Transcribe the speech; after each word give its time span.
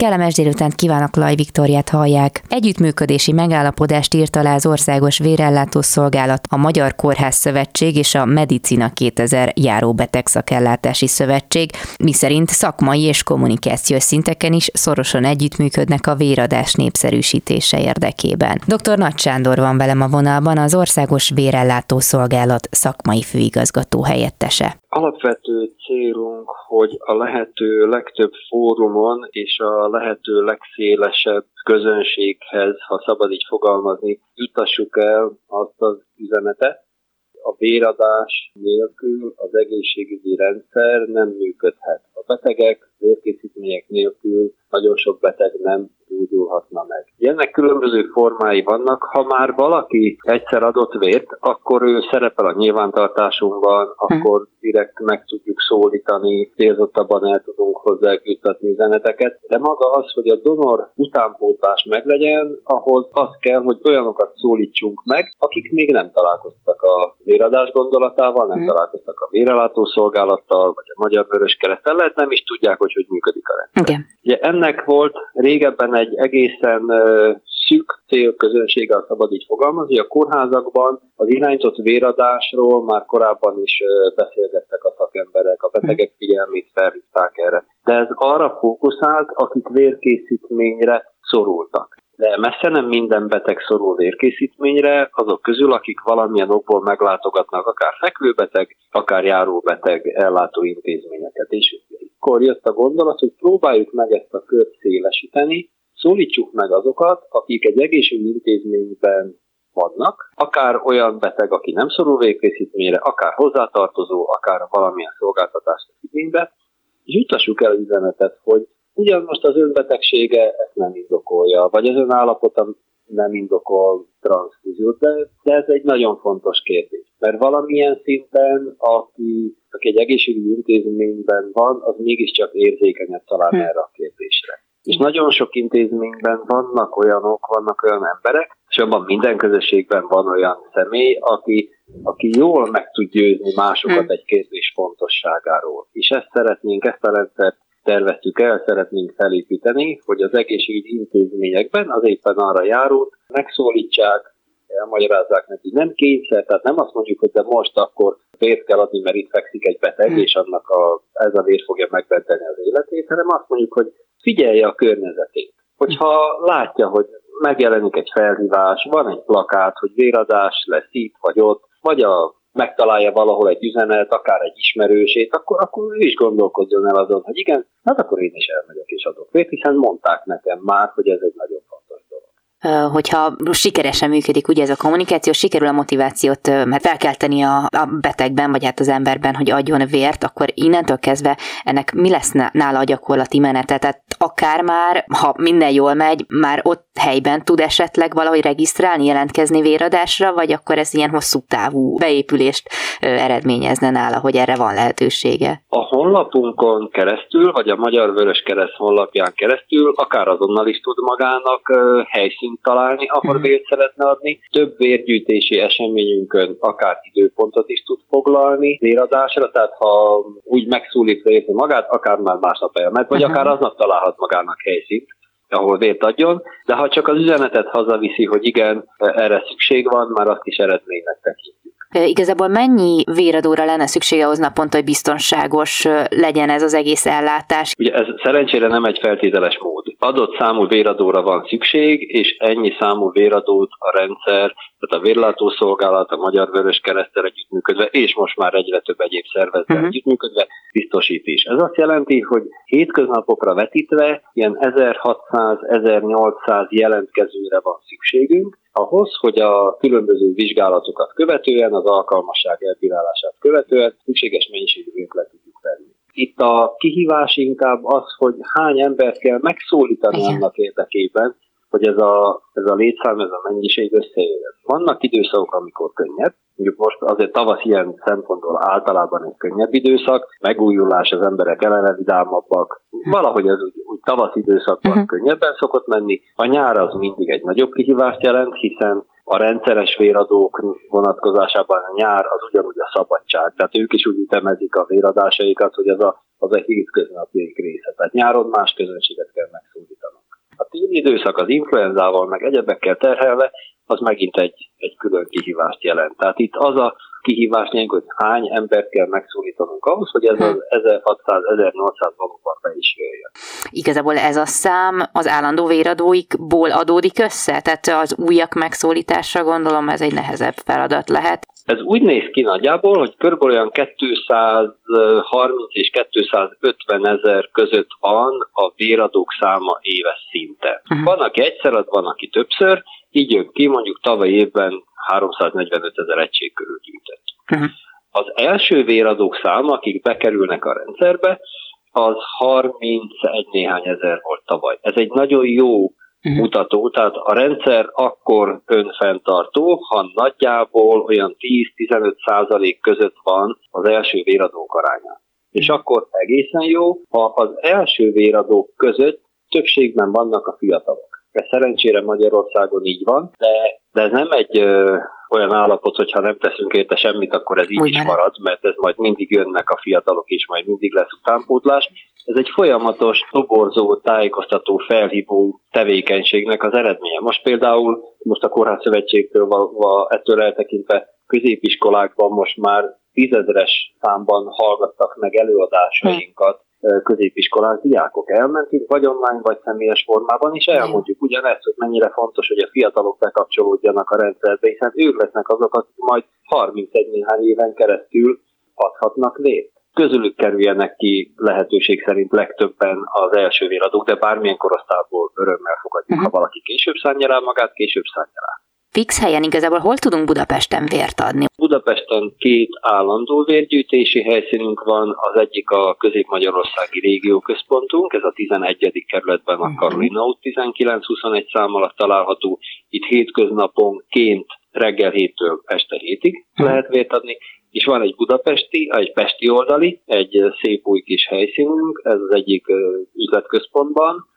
Kellemes 0.00 0.34
délután 0.34 0.70
kívánok, 0.70 1.16
Laj 1.16 1.34
Viktoriát 1.34 1.88
hallják. 1.88 2.42
Együttműködési 2.48 3.32
megállapodást 3.32 4.14
írt 4.14 4.36
alá 4.36 4.54
az 4.54 4.66
Országos 4.66 5.18
Vérellátó 5.18 5.80
Szolgálat, 5.80 6.46
a 6.48 6.56
Magyar 6.56 6.94
Kórház 6.94 7.34
Szövetség 7.34 7.96
és 7.96 8.14
a 8.14 8.24
Medicina 8.24 8.90
2000 8.90 9.52
járóbeteg 9.56 10.26
szakellátási 10.26 11.06
szövetség, 11.06 11.70
miszerint 11.98 12.48
szakmai 12.48 13.02
és 13.02 13.22
kommunikációs 13.22 14.02
szinteken 14.02 14.52
is 14.52 14.70
szorosan 14.72 15.24
együttműködnek 15.24 16.06
a 16.06 16.14
véradás 16.14 16.72
népszerűsítése 16.74 17.80
érdekében. 17.80 18.60
Dr. 18.66 18.98
Nagy 18.98 19.18
Sándor 19.18 19.58
van 19.58 19.76
velem 19.76 20.00
a 20.00 20.08
vonalban, 20.08 20.58
az 20.58 20.74
Országos 20.74 21.30
Vérellátó 21.34 21.98
Szolgálat 21.98 22.68
szakmai 22.70 23.22
főigazgató 23.22 24.04
helyettese. 24.04 24.78
Alapvető 24.92 25.72
célunk, 25.86 26.48
hogy 26.48 26.96
a 26.98 27.14
lehető 27.14 27.86
legtöbb 27.86 28.32
fórumon 28.48 29.28
és 29.30 29.58
a 29.58 29.88
lehető 29.88 30.40
legszélesebb 30.40 31.44
közönséghez, 31.64 32.76
ha 32.86 33.02
szabad 33.06 33.30
így 33.32 33.44
fogalmazni, 33.48 34.20
jutassuk 34.34 34.98
el 34.98 35.38
azt 35.46 35.74
az 35.76 36.02
üzenetet, 36.16 36.84
a 37.42 37.54
véradás 37.58 38.50
nélkül 38.54 39.32
az 39.36 39.54
egészségügyi 39.54 40.36
rendszer 40.36 41.00
nem 41.00 41.28
működhet. 41.28 42.02
A 42.12 42.22
betegek 42.26 42.92
vérkészítmények 42.98 43.88
nélkül 43.88 44.54
nagyon 44.70 44.96
sok 44.96 45.20
beteg 45.20 45.52
nem 45.62 45.90
gyógyulhatna 46.08 46.84
meg. 46.88 47.30
Ennek 47.30 47.50
különböző 47.50 48.02
formái 48.02 48.62
vannak. 48.62 49.02
Ha 49.02 49.24
már 49.24 49.54
valaki 49.54 50.18
egyszer 50.22 50.62
adott 50.62 50.92
vért, 50.92 51.26
akkor 51.40 51.82
ő 51.82 52.00
szerepel 52.10 52.46
a 52.46 52.52
nyilvántartásunkban, 52.56 53.92
akkor 53.96 54.46
direkt 54.60 55.00
meg 55.00 55.24
tudjuk 55.24 55.60
szólítani, 55.60 56.50
célzottabban 56.56 57.26
el 57.26 57.42
tudunk 57.44 57.76
hozzá 57.76 58.18
juttatni 58.22 58.70
üzeneteket. 58.70 59.40
De 59.48 59.58
maga 59.58 59.90
az, 59.90 60.12
hogy 60.12 60.28
a 60.28 60.36
donor 60.36 60.90
utánpótlás 60.94 61.84
meglegyen, 61.88 62.60
ahhoz 62.64 63.06
az 63.10 63.36
kell, 63.40 63.62
hogy 63.62 63.78
olyanokat 63.84 64.32
szólítsunk 64.36 65.02
meg, 65.04 65.34
akik 65.38 65.72
még 65.72 65.92
nem 65.92 66.10
találkoztak 66.12 66.82
a 66.82 67.16
véradás 67.24 67.70
gondolatával, 67.70 68.46
nem 68.46 68.58
hmm. 68.58 68.66
találkoztak 68.66 69.20
a 69.20 69.28
vérelátó 69.30 69.84
szolgálattal, 69.84 70.72
vagy 70.72 70.84
a 70.94 71.00
Magyar 71.02 71.26
Vörös 71.28 71.54
Keresztel, 71.54 71.94
lehet 71.94 72.16
nem 72.16 72.30
is 72.30 72.42
tudják, 72.42 72.78
hogy 72.78 72.92
hogy 72.92 73.06
működik 73.08 73.48
a 73.48 73.54
rendszer. 73.56 73.82
Okay. 73.82 74.04
Ugye 74.22 74.36
ennek 74.60 74.84
volt 74.84 75.14
régebben 75.32 75.94
egy 75.94 76.14
egészen 76.16 76.82
szűk 77.66 78.02
célközönséggel 78.08 79.04
szabad 79.08 79.32
így 79.32 79.44
fogalmazni. 79.46 79.98
A 79.98 80.06
kórházakban 80.06 81.00
az 81.16 81.28
irányított 81.28 81.76
véradásról 81.76 82.84
már 82.84 83.04
korábban 83.04 83.60
is 83.62 83.82
beszélgettek 84.14 84.84
a 84.84 84.94
szakemberek, 84.98 85.62
a 85.62 85.68
betegek 85.68 86.12
figyelmét 86.16 86.70
felhívták 86.74 87.32
erre. 87.34 87.64
De 87.84 87.94
ez 87.94 88.08
arra 88.10 88.56
fókuszált, 88.60 89.30
akik 89.34 89.68
vérkészítményre 89.68 91.04
szorultak 91.20 91.98
de 92.20 92.36
messze 92.36 92.68
nem 92.68 92.86
minden 92.86 93.28
beteg 93.28 93.58
szorul 93.66 93.96
vérkészítményre, 93.96 95.08
azok 95.12 95.42
közül, 95.42 95.72
akik 95.72 96.00
valamilyen 96.00 96.50
okból 96.50 96.82
meglátogatnak 96.82 97.66
akár 97.66 97.92
fekvőbeteg, 98.00 98.76
akár 98.90 99.24
járóbeteg 99.24 100.06
ellátó 100.06 100.62
intézményeket. 100.62 101.46
És 101.48 101.76
akkor 102.20 102.42
jött 102.42 102.64
a 102.64 102.72
gondolat, 102.72 103.18
hogy 103.18 103.32
próbáljuk 103.32 103.92
meg 103.92 104.12
ezt 104.12 104.34
a 104.34 104.42
kört 104.42 104.74
szélesíteni, 104.78 105.70
szólítsuk 105.94 106.52
meg 106.52 106.72
azokat, 106.72 107.26
akik 107.28 107.66
egy 107.66 107.80
egészségügyi 107.80 108.28
intézményben 108.28 109.40
vannak, 109.72 110.32
akár 110.34 110.80
olyan 110.84 111.18
beteg, 111.18 111.52
aki 111.52 111.72
nem 111.72 111.88
szorul 111.88 112.18
végkészítményre, 112.18 112.96
akár 112.96 113.32
hozzátartozó, 113.32 114.26
akár 114.28 114.60
valamilyen 114.70 115.12
szolgáltatást 115.18 115.86
igénybe, 116.00 116.52
és 117.04 117.14
jutassuk 117.14 117.62
el 117.62 117.74
üzenetet, 117.74 118.38
hogy 118.42 118.68
ugyan 118.92 119.22
most 119.22 119.44
az 119.44 119.56
önbetegsége 119.56 120.42
ezt 120.42 120.74
nem 120.74 120.94
indokolja, 120.94 121.68
vagy 121.70 121.86
az 121.86 121.96
ön 121.96 122.12
állapota 122.12 122.74
nem 123.06 123.34
indokol 123.34 124.06
transzfúziót, 124.20 124.98
de, 124.98 125.08
de 125.42 125.54
ez 125.54 125.68
egy 125.68 125.82
nagyon 125.82 126.16
fontos 126.16 126.62
kérdés. 126.62 127.09
Mert 127.20 127.38
valamilyen 127.38 128.00
szinten, 128.02 128.74
aki, 128.78 129.56
aki 129.70 129.88
egy 129.88 129.96
egészségügyi 129.96 130.50
intézményben 130.50 131.50
van, 131.52 131.80
az 131.82 131.94
mégiscsak 131.98 132.52
érzékenyebb 132.52 133.24
talán 133.24 133.50
hm. 133.50 133.56
erre 133.56 133.80
a 133.80 133.90
kérdésre. 133.92 134.54
És 134.82 134.96
nagyon 134.96 135.30
sok 135.30 135.54
intézményben 135.54 136.40
vannak 136.46 136.96
olyanok, 136.96 137.46
vannak 137.46 137.82
olyan 137.82 138.06
emberek, 138.06 138.56
és 138.68 138.76
abban 138.76 139.04
minden 139.04 139.36
közösségben 139.36 140.04
van 140.08 140.28
olyan 140.28 140.56
személy, 140.72 141.16
aki, 141.20 141.70
aki 142.02 142.30
jól 142.38 142.70
meg 142.70 142.90
tud 142.90 143.10
győzni 143.10 143.52
másokat 143.54 144.04
hm. 144.04 144.10
egy 144.10 144.24
kérdés 144.24 144.72
fontosságáról. 144.74 145.86
És 145.92 146.08
ezt 146.08 146.28
szeretnénk, 146.32 146.84
ezt 146.84 147.04
a 147.04 147.14
rendszert 147.14 147.56
terveztük 147.82 148.40
el, 148.40 148.62
szeretnénk 148.66 149.12
felépíteni, 149.16 150.00
hogy 150.04 150.20
az 150.20 150.34
egészségügyi 150.34 150.94
intézményekben 150.96 151.90
az 151.90 152.04
éppen 152.04 152.36
arra 152.36 152.64
járót 152.64 153.16
megszólítsák, 153.28 154.34
elmagyarázzák 154.78 155.46
neki. 155.46 155.70
Nem 155.72 155.92
kényszer, 155.94 156.44
tehát 156.44 156.62
nem 156.62 156.78
azt 156.78 156.94
mondjuk, 156.94 157.18
hogy 157.20 157.30
de 157.30 157.42
most 157.42 157.78
akkor 157.78 158.16
vért 158.38 158.64
kell 158.64 158.78
adni, 158.78 159.00
mert 159.00 159.16
itt 159.16 159.30
fekszik 159.30 159.66
egy 159.66 159.78
beteg, 159.78 160.08
hmm. 160.08 160.18
és 160.18 160.34
annak 160.34 160.68
a, 160.68 161.02
ez 161.12 161.34
a 161.34 161.42
vér 161.42 161.62
fogja 161.64 161.86
megmenteni 161.90 162.46
az 162.46 162.58
életét, 162.66 163.08
hanem 163.08 163.26
azt 163.28 163.48
mondjuk, 163.48 163.72
hogy 163.72 163.92
figyelje 164.22 164.66
a 164.66 164.74
környezetét. 164.74 165.54
Hogyha 165.76 166.38
látja, 166.44 166.88
hogy 166.88 167.06
megjelenik 167.40 167.96
egy 167.96 168.10
felhívás, 168.14 168.86
van 168.90 169.08
egy 169.08 169.22
plakát, 169.22 169.76
hogy 169.78 169.90
véradás 169.94 170.64
lesz 170.66 170.88
itt 170.90 171.14
vagy 171.20 171.40
ott, 171.40 171.62
vagy 171.80 172.00
a 172.00 172.34
megtalálja 172.52 173.12
valahol 173.12 173.48
egy 173.48 173.64
üzenet, 173.64 174.12
akár 174.12 174.40
egy 174.40 174.56
ismerősét, 174.56 175.34
akkor, 175.34 175.62
akkor 175.62 175.94
ő 175.94 175.98
is 175.98 176.14
gondolkozzon 176.14 176.88
el 176.88 176.96
azon, 176.96 177.22
hogy 177.22 177.36
igen, 177.38 177.66
hát 177.82 178.00
akkor 178.00 178.22
én 178.22 178.34
is 178.34 178.46
elmegyek 178.46 178.88
és 178.88 179.04
adok 179.04 179.30
vért, 179.30 179.48
hiszen 179.48 179.74
mondták 179.74 180.24
nekem 180.24 180.58
már, 180.62 180.90
hogy 180.94 181.08
ez 181.08 181.20
egy 181.22 181.34
nagyon 181.36 181.60
fontos 181.68 181.89
hogyha 182.92 183.36
sikeresen 183.50 184.08
működik 184.08 184.48
ugye 184.48 184.62
ez 184.62 184.70
a 184.70 184.76
kommunikáció, 184.76 185.32
sikerül 185.32 185.68
a 185.68 185.72
motivációt 185.72 186.46
mert 186.46 186.86
felkelteni 186.86 187.42
a, 187.42 187.56
a 187.56 187.88
betegben, 188.00 188.50
vagy 188.50 188.64
hát 188.64 188.80
az 188.80 188.88
emberben, 188.88 189.34
hogy 189.34 189.50
adjon 189.50 189.86
vért, 189.86 190.24
akkor 190.24 190.48
innentől 190.54 190.98
kezdve 190.98 191.38
ennek 191.64 191.92
mi 191.92 192.10
lesz 192.10 192.32
nála 192.52 192.78
a 192.78 192.84
gyakorlati 192.84 193.38
menete? 193.38 193.78
Tehát 193.78 194.02
akár 194.24 194.62
már, 194.62 195.04
ha 195.20 195.34
minden 195.38 195.72
jól 195.72 195.94
megy, 195.94 196.24
már 196.28 196.60
ott 196.62 196.86
helyben 197.00 197.44
tud 197.44 197.60
esetleg 197.60 198.14
valahogy 198.14 198.42
regisztrálni, 198.42 199.04
jelentkezni 199.04 199.60
véradásra, 199.60 200.32
vagy 200.32 200.52
akkor 200.52 200.78
ez 200.78 200.94
ilyen 200.94 201.10
hosszú 201.10 201.38
távú 201.48 201.96
beépülést 201.98 202.68
eredményezne 203.00 203.90
nála, 203.90 204.18
hogy 204.18 204.36
erre 204.36 204.56
van 204.56 204.74
lehetősége? 204.74 205.62
A 205.68 205.78
honlapunkon 205.78 206.90
keresztül, 206.90 207.52
vagy 207.52 207.68
a 207.68 207.76
Magyar 207.76 208.12
Vörös 208.12 208.42
Kereszt 208.42 208.76
honlapján 208.76 209.32
keresztül 209.34 209.92
akár 209.96 210.28
azonnal 210.28 210.66
is 210.66 210.80
tud 210.80 210.96
magának 210.98 211.62
helyszín 212.08 212.40
helyszínt 212.40 212.62
találni, 212.62 213.06
ahol 213.06 213.32
hmm. 213.32 213.42
vért 213.42 213.64
szeretne 213.64 214.08
adni. 214.08 214.40
Több 214.50 214.76
vérgyűjtési 214.76 215.58
eseményünkön 215.58 216.56
akár 216.60 216.98
időpontot 217.12 217.68
is 217.68 217.82
tud 217.82 218.00
foglalni 218.08 218.78
véradásra, 218.80 219.50
tehát 219.50 219.72
ha 219.78 220.24
úgy 220.44 220.66
megszólítva 220.66 221.30
érzi 221.30 221.52
magát, 221.52 221.90
akár 221.90 222.18
már 222.18 222.36
másnap 222.36 222.76
elmegy, 222.76 223.06
vagy 223.08 223.22
uh-huh. 223.22 223.36
akár 223.36 223.46
aznap 223.46 223.76
találhat 223.76 224.09
magának 224.16 224.60
helyszínt 224.60 225.08
ahol 225.50 225.78
vért 225.78 226.02
adjon, 226.02 226.42
de 226.64 226.74
ha 226.74 226.88
csak 226.88 227.08
az 227.08 227.16
üzenetet 227.16 227.68
hazaviszi, 227.68 228.24
hogy 228.24 228.46
igen, 228.46 228.84
erre 228.98 229.44
szükség 229.48 229.90
van, 229.90 230.10
már 230.14 230.28
azt 230.28 230.46
is 230.46 230.56
eredménynek 230.56 231.18
tekintjük. 231.22 231.59
Igazából 231.94 232.48
mennyi 232.48 233.04
véradóra 233.14 233.64
lenne 233.64 233.86
szüksége 233.86 234.24
ahhoz 234.24 234.38
naponta, 234.38 234.76
hogy 234.76 234.84
biztonságos 234.84 235.88
legyen 236.08 236.50
ez 236.50 236.62
az 236.62 236.74
egész 236.74 237.06
ellátás? 237.06 237.74
Ugye 237.78 237.92
ez 237.92 238.06
szerencsére 238.22 238.66
nem 238.66 238.84
egy 238.84 238.98
feltételes 238.98 239.58
mód. 239.58 239.84
Adott 239.98 240.36
számú 240.38 240.66
véradóra 240.66 241.22
van 241.22 241.46
szükség, 241.48 242.14
és 242.14 242.36
ennyi 242.38 242.72
számú 242.78 243.10
véradót 243.10 243.70
a 243.78 243.98
rendszer, 243.98 244.54
tehát 244.78 244.96
a 244.96 245.00
vérlátószolgálat, 245.00 246.10
a 246.10 246.16
Magyar 246.16 246.50
Vörös 246.50 246.80
Keresztel 246.82 247.24
együttműködve, 247.24 247.84
és 247.84 248.14
most 248.14 248.36
már 248.36 248.54
egyre 248.54 248.80
több 248.80 249.00
egyéb 249.00 249.24
szervezet 249.32 249.70
uh-huh. 249.70 249.86
együttműködve 249.86 250.46
biztosít 250.72 251.26
is. 251.26 251.44
Ez 251.44 251.62
azt 251.62 251.76
jelenti, 251.76 252.20
hogy 252.20 252.42
hétköznapokra 252.64 253.54
vetítve 253.54 254.22
ilyen 254.32 254.56
1600-1800 254.60 256.68
jelentkezőre 256.68 257.60
van 257.62 257.78
szükségünk, 257.86 258.58
ahhoz, 258.72 259.16
hogy 259.20 259.40
a 259.40 259.76
különböző 259.76 260.32
vizsgálatokat 260.32 261.12
követően, 261.12 261.72
az 261.72 261.84
alkalmasság 261.84 262.62
elbírálását 262.62 263.34
követően 263.38 263.96
szükséges 264.04 264.48
mennyiségű 264.52 264.90
vért 264.94 265.14
le 265.14 265.26
tudjuk 265.30 265.60
venni. 265.62 265.92
Itt 266.12 266.38
a 266.38 266.74
kihívás 266.78 267.36
inkább 267.36 267.84
az, 267.84 268.14
hogy 268.16 268.34
hány 268.54 268.80
embert 268.80 269.18
kell 269.18 269.38
megszólítani 269.40 270.18
Igen. 270.18 270.34
annak 270.34 270.56
érdekében, 270.56 271.36
hogy 271.70 271.86
ez 271.86 271.96
a, 271.96 272.42
ez 272.52 272.70
a 272.70 272.74
létszám, 272.74 273.20
ez 273.20 273.30
a 273.30 273.40
mennyiség 273.48 273.92
összejöjjön. 273.92 274.54
Vannak 274.62 275.02
időszakok, 275.02 275.54
amikor 275.54 275.92
könnyebb, 275.92 276.34
mondjuk 276.56 276.78
most 276.78 276.96
azért 277.00 277.32
tavasz 277.32 277.64
ilyen 277.64 278.02
szempontból 278.04 278.58
általában 278.62 279.24
egy 279.24 279.36
könnyebb 279.36 279.74
időszak, 279.74 280.36
megújulás, 280.40 281.10
az 281.10 281.22
emberek 281.22 281.64
eleve 281.64 281.94
vidámabbak, 281.94 282.82
valahogy 283.10 283.46
ez 283.46 283.62
úgy, 283.62 283.72
úgy 283.84 284.00
tavasz 284.04 284.34
időszakban 284.34 284.92
uh-huh. 284.92 285.06
könnyebben 285.06 285.54
szokott 285.58 285.86
menni. 285.86 286.20
A 286.34 286.44
nyár 286.44 286.76
az 286.76 286.94
mindig 286.94 287.30
egy 287.30 287.42
nagyobb 287.42 287.72
kihívást 287.72 288.22
jelent, 288.22 288.54
hiszen 288.54 289.04
a 289.24 289.36
rendszeres 289.36 289.96
véradók 289.96 290.76
vonatkozásában 290.88 291.78
a 291.78 291.92
nyár 291.94 292.24
az 292.24 292.48
ugyanúgy 292.50 292.78
a 292.78 292.90
szabadság. 292.94 293.52
Tehát 293.56 293.76
ők 293.76 293.92
is 293.92 294.06
úgy 294.06 294.18
ütemezik 294.18 294.74
a 294.74 294.84
véradásaikat, 294.88 295.74
hogy 295.74 295.88
az 295.88 296.00
a, 296.02 296.24
az 296.38 296.52
a 296.52 296.58
hétköznapjaik 296.58 297.56
része. 297.56 297.92
Tehát 297.96 298.12
nyáron 298.12 298.46
más 298.46 298.72
közönséget 298.72 299.30
kell 299.34 299.48
megszólítanunk. 299.52 299.89
A 300.60 300.66
téli 300.70 300.96
időszak 300.96 301.36
az 301.36 301.48
influenzával, 301.48 302.26
meg 302.26 302.42
egyebekkel 302.42 302.96
terhelve, 302.96 303.50
az 303.86 304.00
megint 304.00 304.36
egy, 304.36 304.70
egy 304.76 304.96
külön 304.96 305.26
kihívást 305.28 305.82
jelent. 305.82 306.16
Tehát 306.16 306.38
itt 306.38 306.54
az 306.56 306.76
a 306.76 306.96
kihívás 307.20 307.68
nyilván, 307.70 307.88
hogy 307.88 308.04
hány 308.16 308.50
embert 308.54 308.88
kell 308.88 309.06
megszólítanunk 309.06 309.84
ahhoz, 309.84 310.10
hogy 310.10 310.24
ez 310.24 310.40
az 310.40 310.56
1600-1800 310.68 312.12
valóban 312.16 312.56
be 312.62 312.70
is 312.76 312.96
jöjjön. 312.96 313.30
Igazából 313.70 314.16
ez 314.16 314.36
a 314.36 314.46
szám 314.46 315.02
az 315.12 315.28
állandó 315.28 315.66
véradóikból 315.66 316.70
adódik 316.70 317.18
össze? 317.18 317.60
Tehát 317.60 318.02
az 318.02 318.16
újak 318.18 318.54
megszólítása 318.54 319.44
gondolom 319.44 319.88
ez 319.88 320.00
egy 320.00 320.14
nehezebb 320.14 320.56
feladat 320.64 321.08
lehet. 321.08 321.46
Ez 321.72 321.80
úgy 321.82 322.02
néz 322.02 322.30
ki 322.32 322.40
nagyjából, 322.40 322.98
hogy 322.98 323.16
kb. 323.16 323.42
olyan 323.42 323.70
230 323.70 324.74
és 325.68 325.90
250 325.90 327.06
ezer 327.06 327.48
között 327.52 327.90
van 328.00 328.48
a 328.52 328.72
véradók 328.76 329.32
száma 329.40 329.78
éves 329.80 330.26
szinten. 330.30 330.80
Uh-huh. 330.90 331.04
Van, 331.06 331.18
aki 331.18 331.42
egyszer 331.42 331.74
ad, 331.74 331.86
van, 331.88 332.06
aki 332.06 332.28
többször, 332.28 332.82
így 333.10 333.32
jön 333.32 333.50
ki, 333.52 333.66
mondjuk 333.66 334.00
tavaly 334.00 334.28
évben 334.28 334.84
345 335.06 335.92
ezer 335.98 336.18
egység 336.18 336.54
körül 336.54 336.80
gyűjtött. 336.82 337.24
Uh-huh. 337.52 337.68
Az 338.10 338.32
első 338.34 338.84
véradók 338.84 339.38
száma, 339.42 339.72
akik 339.72 340.02
bekerülnek 340.02 340.64
a 340.64 340.72
rendszerbe, 340.72 341.40
az 341.92 342.16
31 342.38 343.46
néhány 343.50 343.82
ezer 343.84 344.20
volt 344.22 344.42
tavaly. 344.44 344.78
Ez 344.80 344.94
egy 344.96 345.10
nagyon 345.10 345.46
jó 345.46 345.92
uh-huh. 346.24 346.42
mutató, 346.42 346.90
tehát 346.90 347.14
a 347.14 347.34
rendszer 347.34 347.90
akkor 347.92 348.62
önfenntartó, 348.66 349.78
ha 349.88 350.10
nagyjából 350.14 351.00
olyan 351.00 351.36
10-15 351.88 352.14
százalék 352.26 352.80
között 352.80 353.16
van 353.22 353.58
az 353.70 353.88
első 353.88 354.22
véradók 354.22 354.74
aránya. 354.74 355.20
És 355.50 355.68
akkor 355.68 356.06
egészen 356.10 356.62
jó, 356.62 356.92
ha 357.08 357.24
az 357.24 357.50
első 357.56 358.10
véradók 358.10 358.74
között 358.76 359.20
többségben 359.48 360.12
vannak 360.12 360.46
a 360.46 360.56
fiatalok. 360.58 361.08
Ez 361.30 361.46
szerencsére 361.48 362.02
Magyarországon 362.02 362.84
így 362.84 363.04
van, 363.04 363.30
de, 363.38 363.79
de 363.92 364.02
ez 364.02 364.10
nem 364.10 364.30
egy 364.30 364.58
ö, 364.58 364.96
olyan 365.30 365.52
állapot, 365.52 365.96
hogyha 365.96 366.20
nem 366.20 366.38
teszünk 366.38 366.72
érte 366.72 366.96
semmit, 366.96 367.34
akkor 367.34 367.58
ez 367.58 367.70
így 367.70 367.80
Úgy 367.80 367.88
is 367.88 368.02
marad, 368.02 368.34
mert 368.42 368.64
ez 368.64 368.74
majd 368.76 368.98
mindig 368.98 369.30
jönnek 369.30 369.70
a 369.70 369.78
fiatalok, 369.80 370.28
és 370.28 370.46
majd 370.46 370.66
mindig 370.66 370.94
lesz 370.94 371.12
utánpótlás. 371.20 371.90
Ez 372.24 372.36
egy 372.36 372.50
folyamatos, 372.54 373.20
toborzó, 373.30 373.96
tájékoztató, 373.96 374.76
felhívó 374.76 375.60
tevékenységnek 375.70 376.62
az 376.62 376.72
eredménye. 376.72 377.20
Most 377.20 377.42
például, 377.42 378.02
most 378.18 378.42
a 378.44 378.48
Kórház 378.48 378.82
Szövetségtől 378.82 379.46
valva, 379.46 380.06
ettől 380.10 380.42
eltekintve 380.42 381.08
középiskolákban 381.26 382.30
most 382.30 382.56
már 382.56 382.84
tízezres 383.12 383.94
számban 384.00 384.46
hallgattak 384.50 385.16
meg 385.16 385.34
előadásainkat, 385.34 386.60
középiskolás 387.02 387.80
diákok. 387.82 388.30
Elmentünk 388.30 388.88
vagy 388.88 389.06
online, 389.06 389.40
vagy 389.42 389.58
személyes 389.64 390.02
formában, 390.06 390.54
és 390.54 390.64
elmondjuk 390.64 391.22
ugyanezt, 391.22 391.62
hogy 391.62 391.74
mennyire 391.76 392.10
fontos, 392.10 392.48
hogy 392.48 392.58
a 392.58 392.68
fiatalok 392.70 393.18
bekapcsolódjanak 393.18 394.10
a 394.10 394.16
rendszerbe, 394.16 394.68
hiszen 394.68 394.92
ők 394.94 395.22
lesznek 395.22 395.48
azok, 395.48 395.74
akik 395.74 395.96
majd 395.96 396.24
31 396.44 397.10
néhány 397.10 397.42
éven 397.42 397.74
keresztül 397.74 398.40
adhatnak 398.74 399.38
lét. 399.38 399.72
Közülük 399.94 400.36
kerüljenek 400.36 400.96
ki 400.96 401.32
lehetőség 401.36 402.02
szerint 402.06 402.32
legtöbben 402.32 402.98
az 403.04 403.36
első 403.36 403.66
véradók, 403.66 404.06
de 404.06 404.14
bármilyen 404.14 404.56
korosztályból 404.56 405.32
örömmel 405.34 405.78
fogadjuk, 405.82 406.18
uh-huh. 406.18 406.32
ha 406.32 406.38
valaki 406.38 406.60
később 406.64 406.94
szánja 406.94 407.28
rá 407.28 407.38
magát, 407.38 407.72
később 407.72 408.04
szánja 408.14 408.40
rá 408.46 408.69
fix 408.90 409.20
helyen 409.20 409.42
igazából 409.42 409.78
hol 409.78 409.96
tudunk 409.96 410.24
Budapesten 410.24 410.86
vért 410.86 411.20
adni? 411.20 411.44
Budapesten 411.56 412.34
két 412.38 412.70
állandó 412.80 413.44
vérgyűjtési 413.44 414.22
helyszínünk 414.22 414.82
van, 414.84 415.08
az 415.08 415.40
egyik 415.40 415.70
a 415.70 415.94
Közép-Magyarországi 415.94 417.00
Régióközpontunk, 417.00 418.12
ez 418.12 418.22
a 418.22 418.32
11. 418.34 419.04
kerületben 419.06 419.58
a 419.58 419.66
mhm. 419.66 419.76
Karolina 419.76 420.24
út 420.24 420.38
19-21 420.42 421.52
szám 421.52 421.74
alatt 421.74 421.96
található. 421.96 422.58
Itt 422.88 423.04
hétköznaponként 423.04 424.46
reggel 424.70 425.12
7-től 425.14 425.58
este 425.64 425.96
7-ig 425.96 426.34
mhm. 426.54 426.66
lehet 426.66 426.88
vért 426.88 427.12
adni, 427.12 427.36
és 427.70 427.84
van 427.84 428.02
egy 428.02 428.14
budapesti, 428.16 428.90
egy 428.92 429.12
pesti 429.12 429.50
oldali, 429.50 430.00
egy 430.04 430.52
szép 430.60 430.86
új 430.86 431.00
kis 431.00 431.26
helyszínünk, 431.26 432.00
ez 432.04 432.20
az 432.20 432.34
egyik 432.34 432.66
üzletközpontban, 433.14 434.28